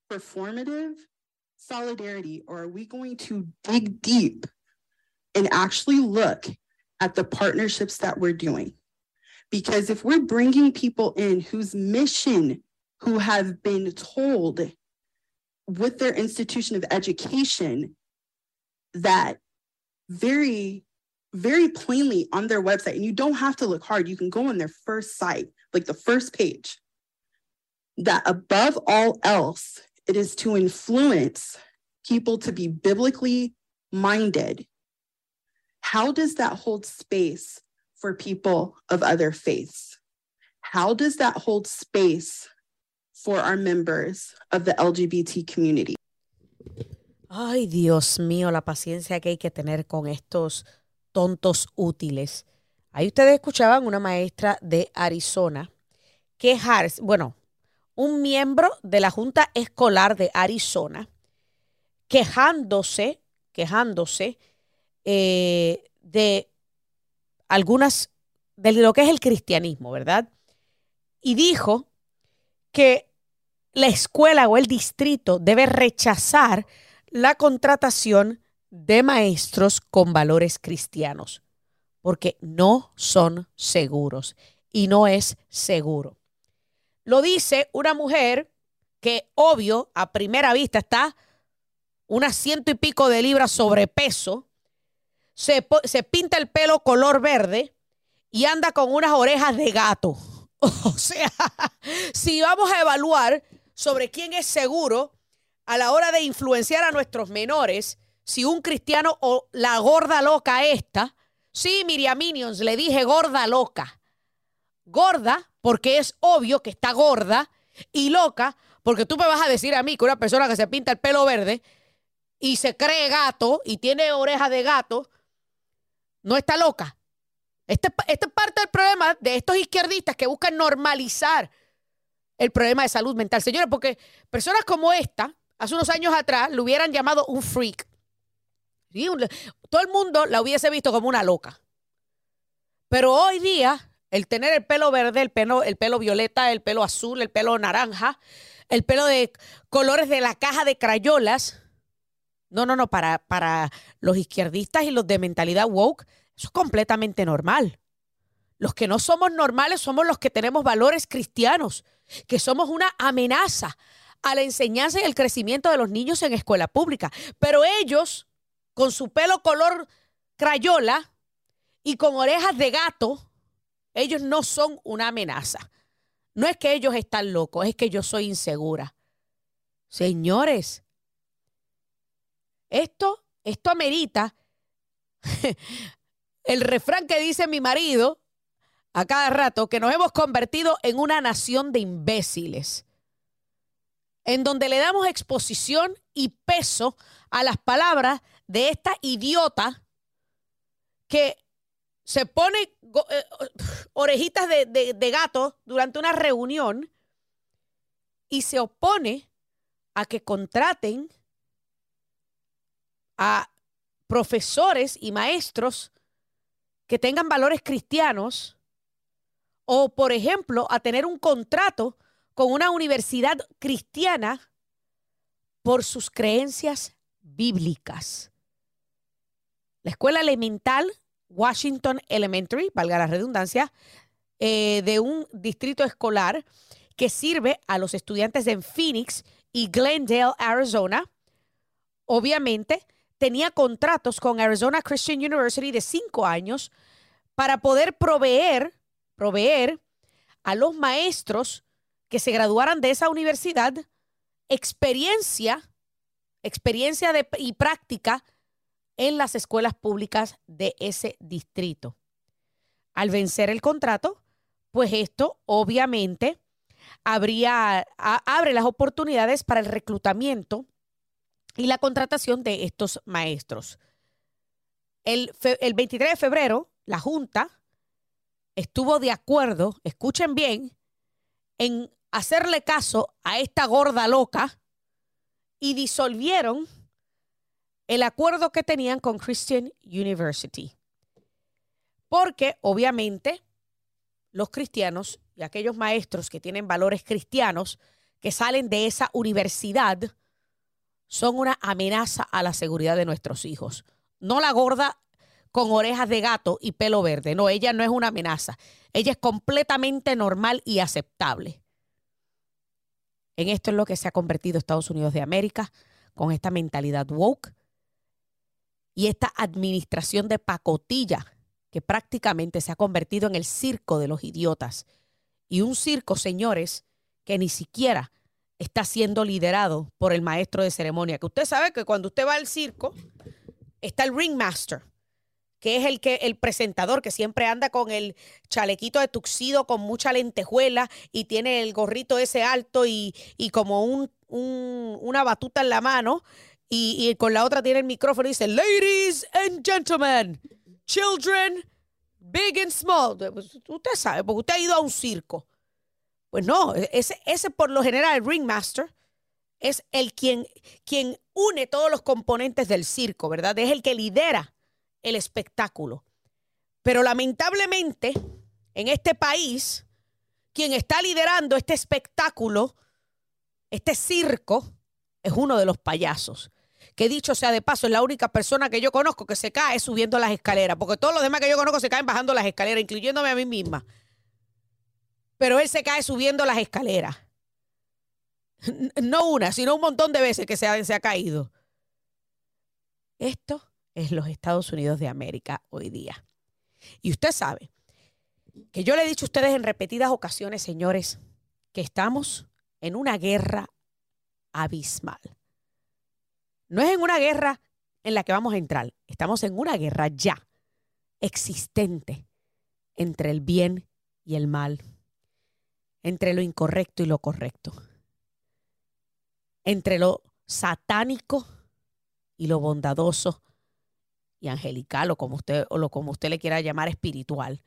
performative 0.09 0.96
solidarity 1.57 2.42
or 2.46 2.61
are 2.61 2.68
we 2.68 2.87
going 2.87 3.16
to 3.16 3.46
dig 3.62 4.01
deep 4.01 4.46
and 5.35 5.48
actually 5.52 6.00
look 6.00 6.46
at 7.00 7.15
the 7.15 7.25
partnerships 7.25 7.98
that 7.98 8.19
we're 8.19 8.37
doing? 8.37 8.75
Because 9.53 9.90
if 9.90 10.03
we're 10.03 10.23
bringing 10.23 10.73
people 10.73 11.13
in 11.13 11.40
whose 11.40 11.75
mission, 11.75 12.63
who 13.00 13.19
have 13.19 13.63
been 13.63 13.92
told 13.92 14.73
with 15.69 15.98
their 15.98 16.15
institution 16.15 16.75
of 16.75 16.85
education 16.90 17.94
that 18.94 19.38
very, 20.09 20.85
very 21.35 21.69
plainly 21.69 22.29
on 22.33 22.46
their 22.46 22.63
website, 22.63 22.94
and 22.94 23.05
you 23.05 23.13
don't 23.13 23.35
have 23.35 23.55
to 23.57 23.67
look 23.67 23.85
hard, 23.85 24.09
you 24.09 24.17
can 24.17 24.31
go 24.31 24.48
on 24.48 24.57
their 24.57 24.73
first 24.87 25.19
site, 25.19 25.48
like 25.75 25.85
the 25.85 25.94
first 25.94 26.33
page, 26.33 26.79
that 27.98 28.23
above 28.25 28.79
all 28.87 29.21
else, 29.23 29.81
it 30.09 30.17
is 30.17 30.35
to 30.37 30.57
influence 30.57 31.59
people 32.09 32.38
to 32.38 32.53
be 32.53 32.69
biblically 32.69 33.55
minded. 33.92 34.67
How 35.83 36.11
does 36.11 36.37
that 36.37 36.55
hold 36.55 36.87
space 36.87 37.61
for 38.03 38.15
people 38.15 38.75
of 38.90 39.03
other 39.03 39.33
faiths? 39.33 39.98
How 40.61 40.92
does 40.92 41.17
that 41.17 41.37
hold 41.38 41.67
space 41.67 42.48
for 43.23 43.38
our 43.38 43.57
members 43.57 44.35
of 44.50 44.65
the 44.65 44.75
LGBT 44.75 45.44
community. 45.46 45.94
Ay, 47.29 47.67
Dios 47.67 48.19
mío, 48.19 48.50
la 48.50 48.63
paciencia 48.63 49.21
que 49.21 49.31
hay 49.31 49.38
que 49.38 49.50
tener 49.50 49.87
con 49.87 50.07
estos 50.07 50.67
tontos 51.13 51.69
útiles. 51.77 52.44
Ahí 52.90 53.07
ustedes 53.07 53.35
escuchaban 53.35 53.87
una 53.87 54.00
maestra 54.00 54.59
de 54.61 54.90
Arizona 54.94 55.71
quejarse, 56.37 57.00
bueno, 57.00 57.37
un 57.94 58.21
miembro 58.21 58.69
de 58.83 59.00
la 59.00 59.11
Junta 59.11 59.50
Escolar 59.55 60.17
de 60.17 60.31
Arizona 60.35 61.09
quejándose, 62.09 63.21
quejándose 63.53 64.38
eh, 65.05 65.85
de 66.00 66.50
algunas, 67.53 68.11
de 68.57 68.73
lo 68.73 68.94
que 68.94 69.03
es 69.03 69.11
el 69.11 69.21
cristianismo, 69.21 69.90
¿verdad? 69.90 70.31
Y 71.21 71.35
dijo 71.35 71.92
que 72.71 73.11
la 73.75 73.88
escuela 73.88 74.48
o 74.48 74.57
el 74.57 74.65
distrito 74.65 75.38
debe 75.38 75.67
rechazar 75.67 76.67
la 77.09 77.35
contratación 77.35 78.42
de 78.71 79.03
maestros 79.03 79.83
con 79.83 80.15
valores 80.15 80.59
cristianos, 80.59 81.42
porque 82.00 82.38
no 82.40 82.90
son 82.96 83.48
seguros 83.55 84.35
y 84.73 84.88
no 84.88 85.07
es 85.07 85.37
seguro. 85.50 86.17
Lo 87.05 87.21
dice 87.21 87.69
una 87.75 87.92
mujer 87.92 88.50
que, 89.00 89.31
obvio, 89.35 89.90
a 89.94 90.11
primera 90.11 90.55
vista 90.55 90.79
está 90.79 91.15
unas 92.07 92.35
ciento 92.35 92.71
y 92.71 92.77
pico 92.77 93.11
de 93.11 93.21
libras 93.21 93.53
sobrepeso, 93.53 94.48
se, 95.35 95.67
se 95.85 96.03
pinta 96.03 96.39
el 96.39 96.49
pelo 96.49 96.81
color 96.81 97.21
verde 97.21 97.75
y 98.31 98.45
anda 98.45 98.73
con 98.73 98.93
unas 98.93 99.13
orejas 99.13 99.57
de 99.57 99.71
gato. 99.71 100.17
O 100.85 100.97
sea, 100.97 101.33
si 102.15 102.41
vamos 102.41 102.71
a 102.71 102.83
evaluar 102.83 103.43
sobre 103.75 104.13
quién 104.13 104.33
es 104.33 104.47
seguro 104.47 105.13
a 105.67 105.77
la 105.77 105.91
hora 105.91 106.13
de 106.13 106.21
influenciar 106.21 106.85
a 106.85 106.93
nuestros 106.93 107.31
menores, 107.31 107.99
si 108.23 108.45
un 108.45 108.63
cristiano 108.63 109.19
o 109.21 109.49
la 109.51 109.79
gorda 109.79 110.23
loca 110.23 110.65
esta, 110.65 111.17
sí, 111.51 111.83
Miriam 111.85 112.17
Minions, 112.17 112.61
le 112.61 112.77
dije 112.77 113.03
gorda 113.03 113.49
loca. 113.49 114.01
Gorda 114.85 115.51
porque 115.61 115.99
es 115.99 116.15
obvio 116.21 116.63
que 116.63 116.71
está 116.71 116.93
gorda 116.93 117.51
y 117.93 118.11
loca 118.11 118.57
porque 118.83 119.07
tú 119.07 119.17
me 119.17 119.27
vas 119.27 119.41
a 119.41 119.49
decir 119.49 119.75
a 119.75 119.83
mí 119.83 119.97
que 119.97 120.05
una 120.05 120.19
persona 120.19 120.49
que 120.49 120.57
se 120.57 120.67
pinta 120.67 120.93
el 120.93 120.99
pelo 120.99 121.25
verde 121.25 121.63
y 122.39 122.57
se 122.57 122.77
cree 122.77 123.09
gato 123.09 123.63
y 123.65 123.79
tiene 123.79 124.13
oreja 124.13 124.49
de 124.49 124.63
gato, 124.63 125.09
no 126.23 126.37
está 126.37 126.56
loca. 126.56 126.96
Este, 127.66 127.88
este, 128.08 128.27
es 128.27 128.33
parte 128.33 128.60
del 128.60 128.70
problema 128.70 129.16
de 129.20 129.37
estos 129.37 129.56
izquierdistas 129.56 130.16
que 130.16 130.27
buscan 130.27 130.56
normalizar 130.56 131.50
el 132.38 132.50
problema 132.50 132.83
de 132.83 132.88
salud 132.88 133.14
mental. 133.14 133.42
Señores, 133.42 133.68
porque 133.70 133.98
personas 134.31 134.64
como 134.64 134.92
esta, 134.92 135.35
hace 135.58 135.75
unos 135.75 135.88
años 135.88 136.12
atrás, 136.14 136.50
lo 136.50 136.64
hubieran 136.64 136.92
llamado 136.92 137.25
un 137.27 137.42
freak. 137.42 137.87
todo 139.70 139.81
el 139.81 139.88
mundo 139.88 140.27
la 140.27 140.42
hubiese 140.42 140.70
visto 140.70 140.92
como 140.92 141.08
una 141.08 141.23
loca. 141.23 141.60
Pero 142.88 143.14
hoy 143.14 143.38
día, 143.38 143.90
el 144.10 144.27
tener 144.27 144.52
el 144.52 144.66
pelo 144.66 144.90
verde, 144.90 145.23
el 145.23 145.31
pelo, 145.31 145.62
el 145.62 145.77
pelo 145.77 145.98
violeta, 145.98 146.52
el 146.52 146.60
pelo 146.60 146.83
azul, 146.83 147.23
el 147.23 147.31
pelo 147.31 147.58
naranja, 147.58 148.18
el 148.68 148.83
pelo 148.83 149.06
de 149.06 149.33
colores 149.70 150.08
de 150.08 150.20
la 150.20 150.35
caja 150.35 150.64
de 150.64 150.77
crayolas, 150.77 151.62
no, 152.53 152.67
no, 152.67 152.77
no, 152.77 152.87
para, 152.87 153.19
para 153.19 153.71
los 154.00 154.17
izquierdistas 154.17 154.85
y 154.85 154.90
los 154.90 155.07
de 155.07 155.19
mentalidad 155.19 155.67
woke, 155.69 156.07
eso 156.37 156.48
es 156.48 156.50
completamente 156.50 157.25
normal. 157.25 157.79
Los 158.59 158.75
que 158.75 158.87
no 158.87 158.98
somos 158.98 159.33
normales 159.33 159.81
somos 159.81 160.07
los 160.07 160.19
que 160.19 160.31
tenemos 160.31 160.63
valores 160.63 161.07
cristianos, 161.09 161.85
que 162.27 162.38
somos 162.38 162.69
una 162.69 162.94
amenaza 162.98 163.77
a 164.23 164.35
la 164.35 164.42
enseñanza 164.42 165.00
y 165.00 165.05
el 165.05 165.15
crecimiento 165.15 165.71
de 165.71 165.79
los 165.79 165.90
niños 165.90 166.23
en 166.23 166.33
escuela 166.33 166.69
pública. 166.69 167.11
Pero 167.38 167.63
ellos, 167.65 168.29
con 168.75 168.92
su 168.92 169.09
pelo 169.09 169.42
color 169.42 169.88
crayola 170.37 171.11
y 171.83 171.96
con 171.96 172.15
orejas 172.15 172.57
de 172.57 172.71
gato, 172.71 173.29
ellos 173.94 174.23
no 174.23 174.42
son 174.42 174.81
una 174.85 175.09
amenaza. 175.09 175.71
No 176.35 176.46
es 176.46 176.57
que 176.57 176.73
ellos 176.73 176.94
están 176.94 177.33
locos, 177.33 177.67
es 177.67 177.75
que 177.75 177.90
yo 177.90 178.03
soy 178.03 178.27
insegura. 178.27 178.94
Señores, 179.88 180.83
esto, 182.73 183.23
esto 183.44 183.70
amerita 183.70 184.35
el 186.44 186.60
refrán 186.62 187.06
que 187.06 187.20
dice 187.20 187.46
mi 187.46 187.60
marido 187.60 188.20
a 188.94 189.04
cada 189.04 189.31
rato, 189.31 189.68
que 189.68 189.81
nos 189.81 189.94
hemos 189.94 190.12
convertido 190.12 190.79
en 190.83 190.98
una 190.98 191.20
nación 191.20 191.73
de 191.73 191.81
imbéciles, 191.81 192.85
en 194.25 194.44
donde 194.44 194.68
le 194.68 194.79
damos 194.79 195.06
exposición 195.06 195.94
y 196.14 196.31
peso 196.44 196.96
a 197.31 197.42
las 197.42 197.56
palabras 197.58 198.20
de 198.46 198.68
esta 198.68 198.96
idiota 199.00 199.83
que 201.08 201.37
se 202.04 202.27
pone 202.27 202.58
eh, 202.60 203.25
orejitas 203.92 204.48
de, 204.48 204.94
de 204.94 205.10
gato 205.10 205.58
durante 205.64 205.98
una 205.98 206.12
reunión 206.12 206.90
y 208.29 208.42
se 208.42 208.60
opone 208.60 209.31
a 209.94 210.06
que 210.06 210.23
contraten 210.23 211.10
a 213.23 213.50
profesores 214.06 214.98
y 215.00 215.12
maestros 215.12 215.92
que 216.87 216.98
tengan 216.98 217.29
valores 217.29 217.60
cristianos 217.62 218.56
o, 219.64 219.90
por 219.90 220.12
ejemplo, 220.12 220.66
a 220.70 220.81
tener 220.81 221.06
un 221.06 221.18
contrato 221.18 221.96
con 222.35 222.50
una 222.50 222.70
universidad 222.70 223.38
cristiana 223.58 224.50
por 225.62 225.85
sus 225.85 226.10
creencias 226.10 226.96
bíblicas. 227.20 228.31
La 229.83 229.92
escuela 229.92 230.20
elemental 230.20 230.92
Washington 231.33 232.00
Elementary, 232.08 232.70
valga 232.75 232.98
la 232.98 233.06
redundancia, 233.06 233.73
eh, 234.38 234.83
de 234.85 235.00
un 235.00 235.27
distrito 235.33 235.85
escolar 235.85 236.44
que 236.96 237.08
sirve 237.08 237.60
a 237.66 237.79
los 237.79 237.94
estudiantes 237.94 238.46
en 238.46 238.62
Phoenix 238.62 239.25
y 239.52 239.68
Glendale, 239.68 240.33
Arizona, 240.38 241.04
obviamente 242.04 242.85
tenía 243.23 243.52
contratos 243.52 244.18
con 244.18 244.40
Arizona 244.40 244.83
Christian 244.83 245.20
University 245.20 245.70
de 245.70 245.81
cinco 245.81 246.27
años 246.27 246.73
para 247.37 247.58
poder 247.58 247.96
proveer, 247.96 248.75
proveer 249.14 249.81
a 250.42 250.56
los 250.56 250.75
maestros 250.75 251.62
que 252.08 252.18
se 252.18 252.33
graduaran 252.33 252.81
de 252.81 252.90
esa 252.90 253.08
universidad 253.08 253.75
experiencia, 254.48 255.70
experiencia 256.42 257.12
de, 257.12 257.29
y 257.38 257.52
práctica 257.52 258.25
en 258.96 259.18
las 259.18 259.37
escuelas 259.37 259.75
públicas 259.75 260.40
de 260.48 260.75
ese 260.81 261.14
distrito. 261.20 261.96
Al 262.92 263.10
vencer 263.10 263.50
el 263.50 263.60
contrato, 263.60 264.20
pues 264.73 264.92
esto 264.92 265.38
obviamente 265.46 266.40
habría, 267.04 267.87
abre 267.98 268.52
las 268.52 268.64
oportunidades 268.64 269.44
para 269.44 269.60
el 269.60 269.66
reclutamiento 269.66 270.66
y 271.57 271.67
la 271.67 271.79
contratación 271.79 272.42
de 272.42 272.65
estos 272.65 273.00
maestros. 273.05 273.79
El, 275.05 275.33
23 275.75 276.11
de 276.11 276.17
febrero, 276.17 276.71
la 276.87 277.00
Junta 277.00 277.50
estuvo 278.55 278.98
de 278.98 279.11
acuerdo, 279.11 279.77
escuchen 279.85 280.35
bien, 280.35 280.77
en 281.59 281.90
hacerle 282.11 282.63
caso 282.63 283.15
a 283.25 283.40
esta 283.40 283.67
gorda 283.67 284.07
loca 284.09 284.59
y 285.59 285.75
disolvieron 285.75 286.67
el 287.88 288.03
acuerdo 288.03 288.53
que 288.53 288.63
tenían 288.63 289.00
con 289.00 289.19
Christian 289.19 289.73
University. 289.85 290.73
Porque 292.09 292.59
obviamente 292.61 293.42
los 294.33 294.50
cristianos 294.50 295.21
y 295.35 295.42
aquellos 295.42 295.77
maestros 295.77 296.31
que 296.31 296.40
tienen 296.40 296.69
valores 296.69 297.03
cristianos 297.05 297.79
que 298.21 298.33
salen 298.33 298.69
de 298.69 298.87
esa 298.87 299.11
universidad 299.13 300.15
son 301.13 301.38
una 301.38 301.58
amenaza 301.60 302.23
a 302.23 302.42
la 302.42 302.54
seguridad 302.54 302.96
de 302.96 303.04
nuestros 303.04 303.44
hijos. 303.44 303.85
No 304.19 304.40
la 304.40 304.50
gorda 304.50 304.96
con 305.50 305.71
orejas 305.71 306.08
de 306.08 306.23
gato 306.23 306.56
y 306.58 306.73
pelo 306.73 307.02
verde. 307.02 307.35
No, 307.35 307.50
ella 307.50 307.75
no 307.75 307.83
es 307.83 307.90
una 307.90 308.06
amenaza. 308.08 308.56
Ella 308.94 309.13
es 309.13 309.19
completamente 309.19 310.17
normal 310.17 310.63
y 310.65 310.79
aceptable. 310.79 311.60
En 313.37 313.50
esto 313.50 313.71
es 313.71 313.77
lo 313.77 313.85
que 313.85 313.96
se 313.96 314.08
ha 314.08 314.10
convertido 314.10 314.56
Estados 314.56 314.88
Unidos 314.88 315.13
de 315.13 315.21
América 315.21 315.71
con 316.15 316.33
esta 316.33 316.50
mentalidad 316.50 317.06
woke 317.10 317.52
y 318.94 319.08
esta 319.08 319.31
administración 319.37 320.29
de 320.29 320.38
pacotilla 320.38 321.27
que 321.71 321.83
prácticamente 321.83 322.63
se 322.63 322.73
ha 322.73 322.77
convertido 322.77 323.29
en 323.29 323.35
el 323.35 323.44
circo 323.44 323.98
de 323.98 324.08
los 324.08 324.25
idiotas. 324.25 324.87
Y 325.50 325.60
un 325.60 325.77
circo, 325.77 326.17
señores, 326.17 326.87
que 327.25 327.37
ni 327.37 327.50
siquiera 327.50 328.13
está 328.63 328.85
siendo 328.85 329.25
liderado 329.25 329.88
por 329.98 330.13
el 330.13 330.23
maestro 330.23 330.63
de 330.63 330.71
ceremonia. 330.71 331.19
Que 331.19 331.27
usted 331.27 331.44
sabe 331.44 331.73
que 331.73 331.85
cuando 331.85 332.08
usted 332.08 332.27
va 332.27 332.35
al 332.35 332.46
circo, 332.46 332.94
está 333.81 334.04
el 334.04 334.17
ringmaster, 334.17 334.83
que 335.60 335.77
es 335.77 335.85
el 335.87 336.00
que 336.00 336.17
el 336.23 336.37
presentador 336.37 337.02
que 337.02 337.10
siempre 337.10 337.46
anda 337.46 337.71
con 337.71 337.90
el 337.90 338.17
chalequito 338.48 338.98
de 339.00 339.08
tuxido 339.08 339.67
con 339.67 339.81
mucha 339.81 340.13
lentejuela 340.13 340.90
y 341.13 341.25
tiene 341.27 341.63
el 341.63 341.73
gorrito 341.73 342.19
ese 342.19 342.42
alto 342.42 342.87
y, 342.87 343.15
y 343.37 343.50
como 343.50 343.85
un, 343.85 344.10
un- 344.29 344.98
una 345.00 345.23
batuta 345.25 345.60
en 345.60 345.69
la 345.69 345.81
mano 345.81 346.23
y, 346.69 347.08
y 347.08 347.15
con 347.17 347.33
la 347.35 347.44
otra 347.44 347.63
tiene 347.63 347.81
el 347.81 347.85
micrófono 347.85 348.29
y 348.29 348.31
dice, 348.31 348.48
Ladies 348.48 349.27
and 349.33 349.63
gentlemen, 349.65 350.40
children, 350.87 351.65
big 352.19 352.58
and 352.60 352.71
small. 352.71 353.17
Pues, 353.17 353.54
Usted 353.69 353.90
sabe, 353.94 354.25
porque 354.25 354.40
usted 354.40 354.54
ha 354.54 354.58
ido 354.58 354.75
a 354.75 354.81
un 354.81 354.90
circo. 354.90 355.46
Pues 356.33 356.47
no, 356.47 356.75
ese, 356.75 357.21
ese 357.27 357.51
por 357.51 357.71
lo 357.71 357.83
general, 357.83 358.17
el 358.17 358.25
ringmaster, 358.25 358.95
es 359.61 359.85
el 359.93 360.15
quien, 360.15 360.47
quien 360.87 361.19
une 361.35 361.67
todos 361.67 361.91
los 361.91 362.01
componentes 362.01 362.69
del 362.69 362.87
circo, 362.87 363.29
¿verdad? 363.29 363.59
Es 363.59 363.71
el 363.71 363.83
que 363.83 363.95
lidera 363.95 364.55
el 365.03 365.15
espectáculo. 365.15 366.05
Pero 366.83 367.03
lamentablemente, 367.03 368.15
en 368.73 368.89
este 368.89 369.15
país, 369.15 369.85
quien 370.55 370.73
está 370.73 371.03
liderando 371.03 371.55
este 371.55 371.75
espectáculo, 371.75 372.77
este 373.71 373.95
circo, 373.95 374.73
es 375.23 375.35
uno 375.37 375.59
de 375.59 375.67
los 375.67 375.77
payasos. 375.77 376.51
Que 376.95 377.11
dicho 377.11 377.35
sea 377.35 377.53
de 377.53 377.61
paso, 377.61 377.87
es 377.87 377.93
la 377.93 378.01
única 378.01 378.29
persona 378.29 378.71
que 378.71 378.81
yo 378.81 378.91
conozco 378.91 379.27
que 379.27 379.37
se 379.37 379.53
cae 379.53 379.79
subiendo 379.81 380.19
las 380.19 380.31
escaleras, 380.31 380.79
porque 380.79 380.97
todos 380.97 381.13
los 381.13 381.23
demás 381.23 381.43
que 381.43 381.51
yo 381.51 381.59
conozco 381.59 381.79
se 381.79 381.91
caen 381.91 382.07
bajando 382.07 382.33
las 382.33 382.47
escaleras, 382.47 382.81
incluyéndome 382.81 383.29
a 383.29 383.35
mí 383.35 383.45
misma. 383.45 383.85
Pero 385.43 385.59
él 385.59 385.69
se 385.69 385.83
cae 385.83 386.05
subiendo 386.05 386.45
las 386.45 386.57
escaleras. 386.57 387.17
No 389.03 389.29
una, 389.29 389.51
sino 389.51 389.75
un 389.75 389.81
montón 389.81 390.13
de 390.13 390.21
veces 390.21 390.47
que 390.47 390.57
se 390.57 390.69
ha 390.69 391.01
caído. 391.01 391.51
Esto 393.19 393.61
es 393.93 394.13
los 394.13 394.29
Estados 394.29 394.73
Unidos 394.73 395.01
de 395.01 395.09
América 395.09 395.61
hoy 395.71 395.90
día. 395.90 396.25
Y 397.01 397.11
usted 397.11 397.33
sabe 397.33 397.73
que 398.71 398.85
yo 398.85 398.95
le 398.95 399.03
he 399.03 399.09
dicho 399.09 399.25
a 399.25 399.27
ustedes 399.27 399.53
en 399.53 399.65
repetidas 399.65 400.11
ocasiones, 400.11 400.63
señores, 400.63 401.19
que 401.73 401.81
estamos 401.81 402.47
en 402.81 402.95
una 402.95 403.19
guerra 403.19 403.69
abismal. 404.53 405.19
No 406.69 406.83
es 406.83 406.90
en 406.90 407.01
una 407.01 407.19
guerra 407.19 407.61
en 408.05 408.15
la 408.15 408.23
que 408.23 408.31
vamos 408.31 408.55
a 408.55 408.59
entrar, 408.59 408.95
estamos 409.09 409.43
en 409.43 409.59
una 409.59 409.77
guerra 409.77 410.07
ya 410.07 410.47
existente 411.19 412.29
entre 412.95 413.33
el 413.33 413.40
bien 413.40 413.88
y 414.25 414.37
el 414.37 414.47
mal, 414.47 414.81
entre 416.03 416.35
lo 416.35 416.42
incorrecto 416.42 417.03
y 417.03 417.07
lo 417.07 417.19
correcto, 417.19 417.73
entre 419.65 419.98
lo 419.98 420.23
satánico 420.46 421.46
y 422.37 422.46
lo 422.48 422.61
bondadoso 422.61 423.42
y 424.40 424.48
angelical 424.48 425.11
o 425.11 425.17
como 425.17 425.37
usted 425.37 425.65
o 425.71 425.79
lo 425.79 425.88
como 425.88 426.11
usted 426.11 426.29
le 426.29 426.38
quiera 426.38 426.61
llamar 426.61 426.88
espiritual. 426.88 427.63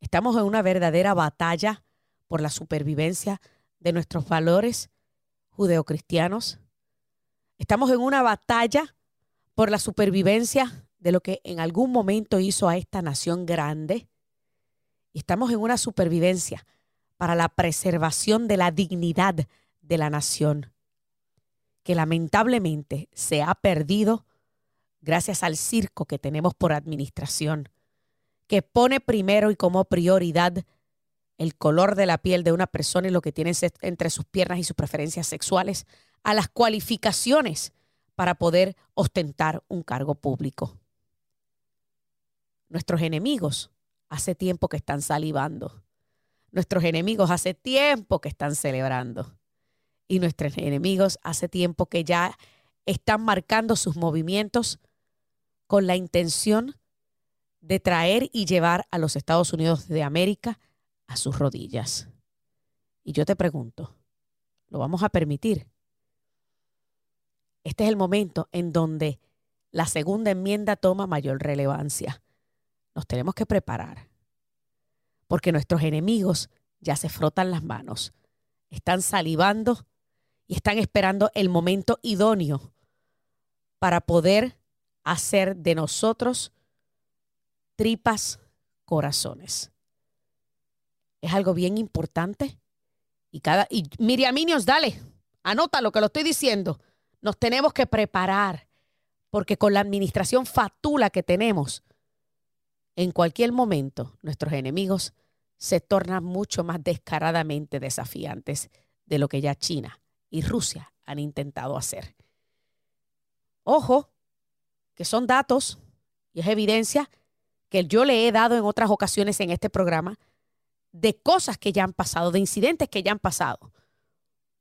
Estamos 0.00 0.36
en 0.36 0.44
una 0.44 0.62
verdadera 0.62 1.14
batalla 1.14 1.82
por 2.28 2.40
la 2.40 2.50
supervivencia 2.50 3.40
de 3.80 3.92
nuestros 3.92 4.28
valores 4.28 4.90
judeocristianos. 5.50 6.58
Estamos 7.58 7.90
en 7.90 8.00
una 8.00 8.22
batalla 8.22 8.94
por 9.54 9.70
la 9.70 9.78
supervivencia 9.78 10.86
de 10.98 11.12
lo 11.12 11.20
que 11.20 11.40
en 11.44 11.60
algún 11.60 11.92
momento 11.92 12.40
hizo 12.40 12.68
a 12.68 12.76
esta 12.76 13.02
nación 13.02 13.46
grande. 13.46 14.08
Estamos 15.12 15.50
en 15.52 15.58
una 15.58 15.78
supervivencia 15.78 16.66
para 17.16 17.34
la 17.34 17.48
preservación 17.48 18.48
de 18.48 18.56
la 18.56 18.70
dignidad 18.70 19.46
de 19.82 19.98
la 19.98 20.10
nación, 20.10 20.72
que 21.82 21.94
lamentablemente 21.94 23.08
se 23.12 23.42
ha 23.42 23.54
perdido 23.54 24.24
gracias 25.00 25.42
al 25.42 25.56
circo 25.56 26.06
que 26.06 26.18
tenemos 26.18 26.54
por 26.54 26.72
administración, 26.72 27.68
que 28.46 28.62
pone 28.62 29.00
primero 29.00 29.50
y 29.50 29.56
como 29.56 29.84
prioridad 29.84 30.64
el 31.38 31.56
color 31.56 31.94
de 31.94 32.06
la 32.06 32.18
piel 32.18 32.44
de 32.44 32.52
una 32.52 32.66
persona 32.66 33.08
y 33.08 33.10
lo 33.10 33.20
que 33.20 33.32
tiene 33.32 33.52
entre 33.82 34.10
sus 34.10 34.24
piernas 34.24 34.58
y 34.58 34.64
sus 34.64 34.76
preferencias 34.76 35.26
sexuales 35.26 35.86
a 36.22 36.34
las 36.34 36.48
cualificaciones 36.48 37.72
para 38.14 38.36
poder 38.36 38.76
ostentar 38.94 39.62
un 39.68 39.82
cargo 39.82 40.14
público. 40.14 40.78
Nuestros 42.68 43.02
enemigos 43.02 43.70
hace 44.08 44.34
tiempo 44.34 44.68
que 44.68 44.76
están 44.76 45.02
salivando. 45.02 45.83
Nuestros 46.54 46.84
enemigos 46.84 47.32
hace 47.32 47.52
tiempo 47.52 48.20
que 48.20 48.28
están 48.28 48.54
celebrando. 48.54 49.36
Y 50.06 50.20
nuestros 50.20 50.56
enemigos 50.56 51.18
hace 51.24 51.48
tiempo 51.48 51.86
que 51.86 52.04
ya 52.04 52.38
están 52.86 53.22
marcando 53.22 53.74
sus 53.74 53.96
movimientos 53.96 54.78
con 55.66 55.88
la 55.88 55.96
intención 55.96 56.76
de 57.60 57.80
traer 57.80 58.30
y 58.32 58.44
llevar 58.44 58.86
a 58.92 58.98
los 58.98 59.16
Estados 59.16 59.52
Unidos 59.52 59.88
de 59.88 60.04
América 60.04 60.60
a 61.08 61.16
sus 61.16 61.40
rodillas. 61.40 62.08
Y 63.02 63.10
yo 63.10 63.26
te 63.26 63.34
pregunto, 63.34 63.96
¿lo 64.68 64.78
vamos 64.78 65.02
a 65.02 65.08
permitir? 65.08 65.66
Este 67.64 67.82
es 67.82 67.90
el 67.90 67.96
momento 67.96 68.48
en 68.52 68.72
donde 68.72 69.18
la 69.72 69.86
segunda 69.86 70.30
enmienda 70.30 70.76
toma 70.76 71.08
mayor 71.08 71.42
relevancia. 71.42 72.22
Nos 72.94 73.08
tenemos 73.08 73.34
que 73.34 73.44
preparar, 73.44 74.13
porque 75.26 75.52
nuestros 75.52 75.82
enemigos 75.82 76.50
ya 76.80 76.96
se 76.96 77.08
frotan 77.08 77.50
las 77.50 77.62
manos, 77.62 78.12
están 78.70 79.02
salivando 79.02 79.86
y 80.46 80.54
están 80.54 80.78
esperando 80.78 81.30
el 81.34 81.48
momento 81.48 81.98
idóneo 82.02 82.72
para 83.78 84.00
poder 84.00 84.58
hacer 85.02 85.56
de 85.56 85.74
nosotros 85.74 86.52
tripas 87.76 88.40
corazones. 88.84 89.70
Es 91.20 91.32
algo 91.32 91.54
bien 91.54 91.78
importante. 91.78 92.58
Y 93.30 93.40
cada 93.40 93.66
Miriaminios, 93.98 94.66
dale, 94.66 95.00
anota 95.42 95.80
lo 95.80 95.90
que 95.90 96.00
lo 96.00 96.06
estoy 96.06 96.22
diciendo. 96.22 96.78
Nos 97.20 97.38
tenemos 97.38 97.72
que 97.72 97.86
preparar 97.86 98.68
porque 99.30 99.56
con 99.56 99.72
la 99.72 99.80
administración 99.80 100.46
fatula 100.46 101.10
que 101.10 101.22
tenemos, 101.22 101.82
en 102.96 103.10
cualquier 103.10 103.52
momento 103.52 104.16
nuestros 104.22 104.52
enemigos 104.52 105.14
se 105.56 105.80
tornan 105.80 106.24
mucho 106.24 106.64
más 106.64 106.82
descaradamente 106.82 107.80
desafiantes 107.80 108.70
de 109.06 109.18
lo 109.18 109.28
que 109.28 109.40
ya 109.40 109.54
China 109.54 110.00
y 110.30 110.42
Rusia 110.42 110.92
han 111.04 111.18
intentado 111.18 111.76
hacer. 111.76 112.14
Ojo, 113.62 114.10
que 114.94 115.04
son 115.04 115.26
datos 115.26 115.78
y 116.32 116.40
es 116.40 116.46
evidencia 116.46 117.10
que 117.68 117.86
yo 117.86 118.04
le 118.04 118.26
he 118.26 118.32
dado 118.32 118.56
en 118.56 118.64
otras 118.64 118.90
ocasiones 118.90 119.40
en 119.40 119.50
este 119.50 119.70
programa 119.70 120.18
de 120.92 121.16
cosas 121.16 121.58
que 121.58 121.72
ya 121.72 121.82
han 121.82 121.92
pasado, 121.92 122.30
de 122.30 122.38
incidentes 122.38 122.88
que 122.88 123.02
ya 123.02 123.12
han 123.12 123.18
pasado 123.18 123.72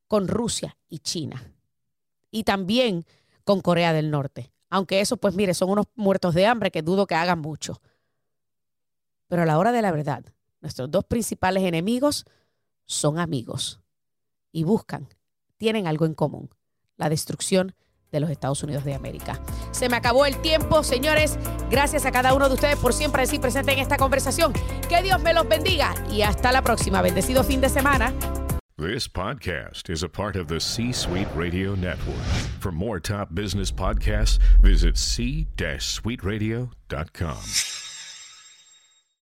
con 0.07 0.27
Rusia 0.27 0.77
y 0.89 0.99
China. 0.99 1.51
Y 2.31 2.43
también 2.43 3.05
con 3.43 3.61
Corea 3.61 3.93
del 3.93 4.09
Norte. 4.09 4.51
Aunque 4.69 5.01
eso, 5.01 5.17
pues 5.17 5.35
mire, 5.35 5.53
son 5.53 5.69
unos 5.69 5.85
muertos 5.95 6.33
de 6.33 6.47
hambre 6.47 6.71
que 6.71 6.81
dudo 6.81 7.05
que 7.05 7.15
hagan 7.15 7.39
mucho. 7.39 7.81
Pero 9.27 9.43
a 9.43 9.45
la 9.45 9.57
hora 9.57 9.71
de 9.71 9.81
la 9.81 9.91
verdad, 9.91 10.23
nuestros 10.61 10.91
dos 10.91 11.05
principales 11.05 11.63
enemigos 11.63 12.25
son 12.85 13.19
amigos 13.19 13.79
y 14.51 14.63
buscan, 14.63 15.07
tienen 15.57 15.87
algo 15.87 16.05
en 16.05 16.13
común, 16.13 16.49
la 16.97 17.09
destrucción 17.09 17.75
de 18.13 18.19
los 18.19 18.29
Estados 18.29 18.61
Unidos 18.63 18.85
de 18.85 18.93
América. 18.93 19.41
Se 19.71 19.89
me 19.89 19.97
acabó 19.97 20.25
el 20.25 20.39
tiempo, 20.41 20.83
señores. 20.83 21.37
Gracias 21.69 22.05
a 22.05 22.11
cada 22.11 22.33
uno 22.33 22.47
de 22.47 22.53
ustedes 22.53 22.77
por 22.77 22.93
siempre 22.93 23.23
decir 23.23 23.41
presente 23.41 23.73
en 23.73 23.79
esta 23.79 23.97
conversación. 23.97 24.53
Que 24.87 25.01
Dios 25.01 25.21
me 25.21 25.33
los 25.33 25.49
bendiga 25.49 25.95
y 26.11 26.21
hasta 26.21 26.51
la 26.51 26.61
próxima. 26.61 27.01
Bendecido 27.01 27.43
fin 27.43 27.59
de 27.59 27.69
semana. 27.69 28.13
This 28.77 29.07
podcast 29.07 29.89
is 29.89 30.03
a 30.03 30.09
part 30.09 30.35
of 30.35 30.47
the 30.47 30.59
C 30.59 30.91
Suite 30.91 31.29
Radio 31.35 31.75
Network. 31.75 32.23
For 32.59 32.71
more 32.71 32.99
top 32.99 33.33
business 33.33 33.71
podcasts, 33.71 34.39
visit 34.61 34.97
c-suiteradio.com. 34.97 37.82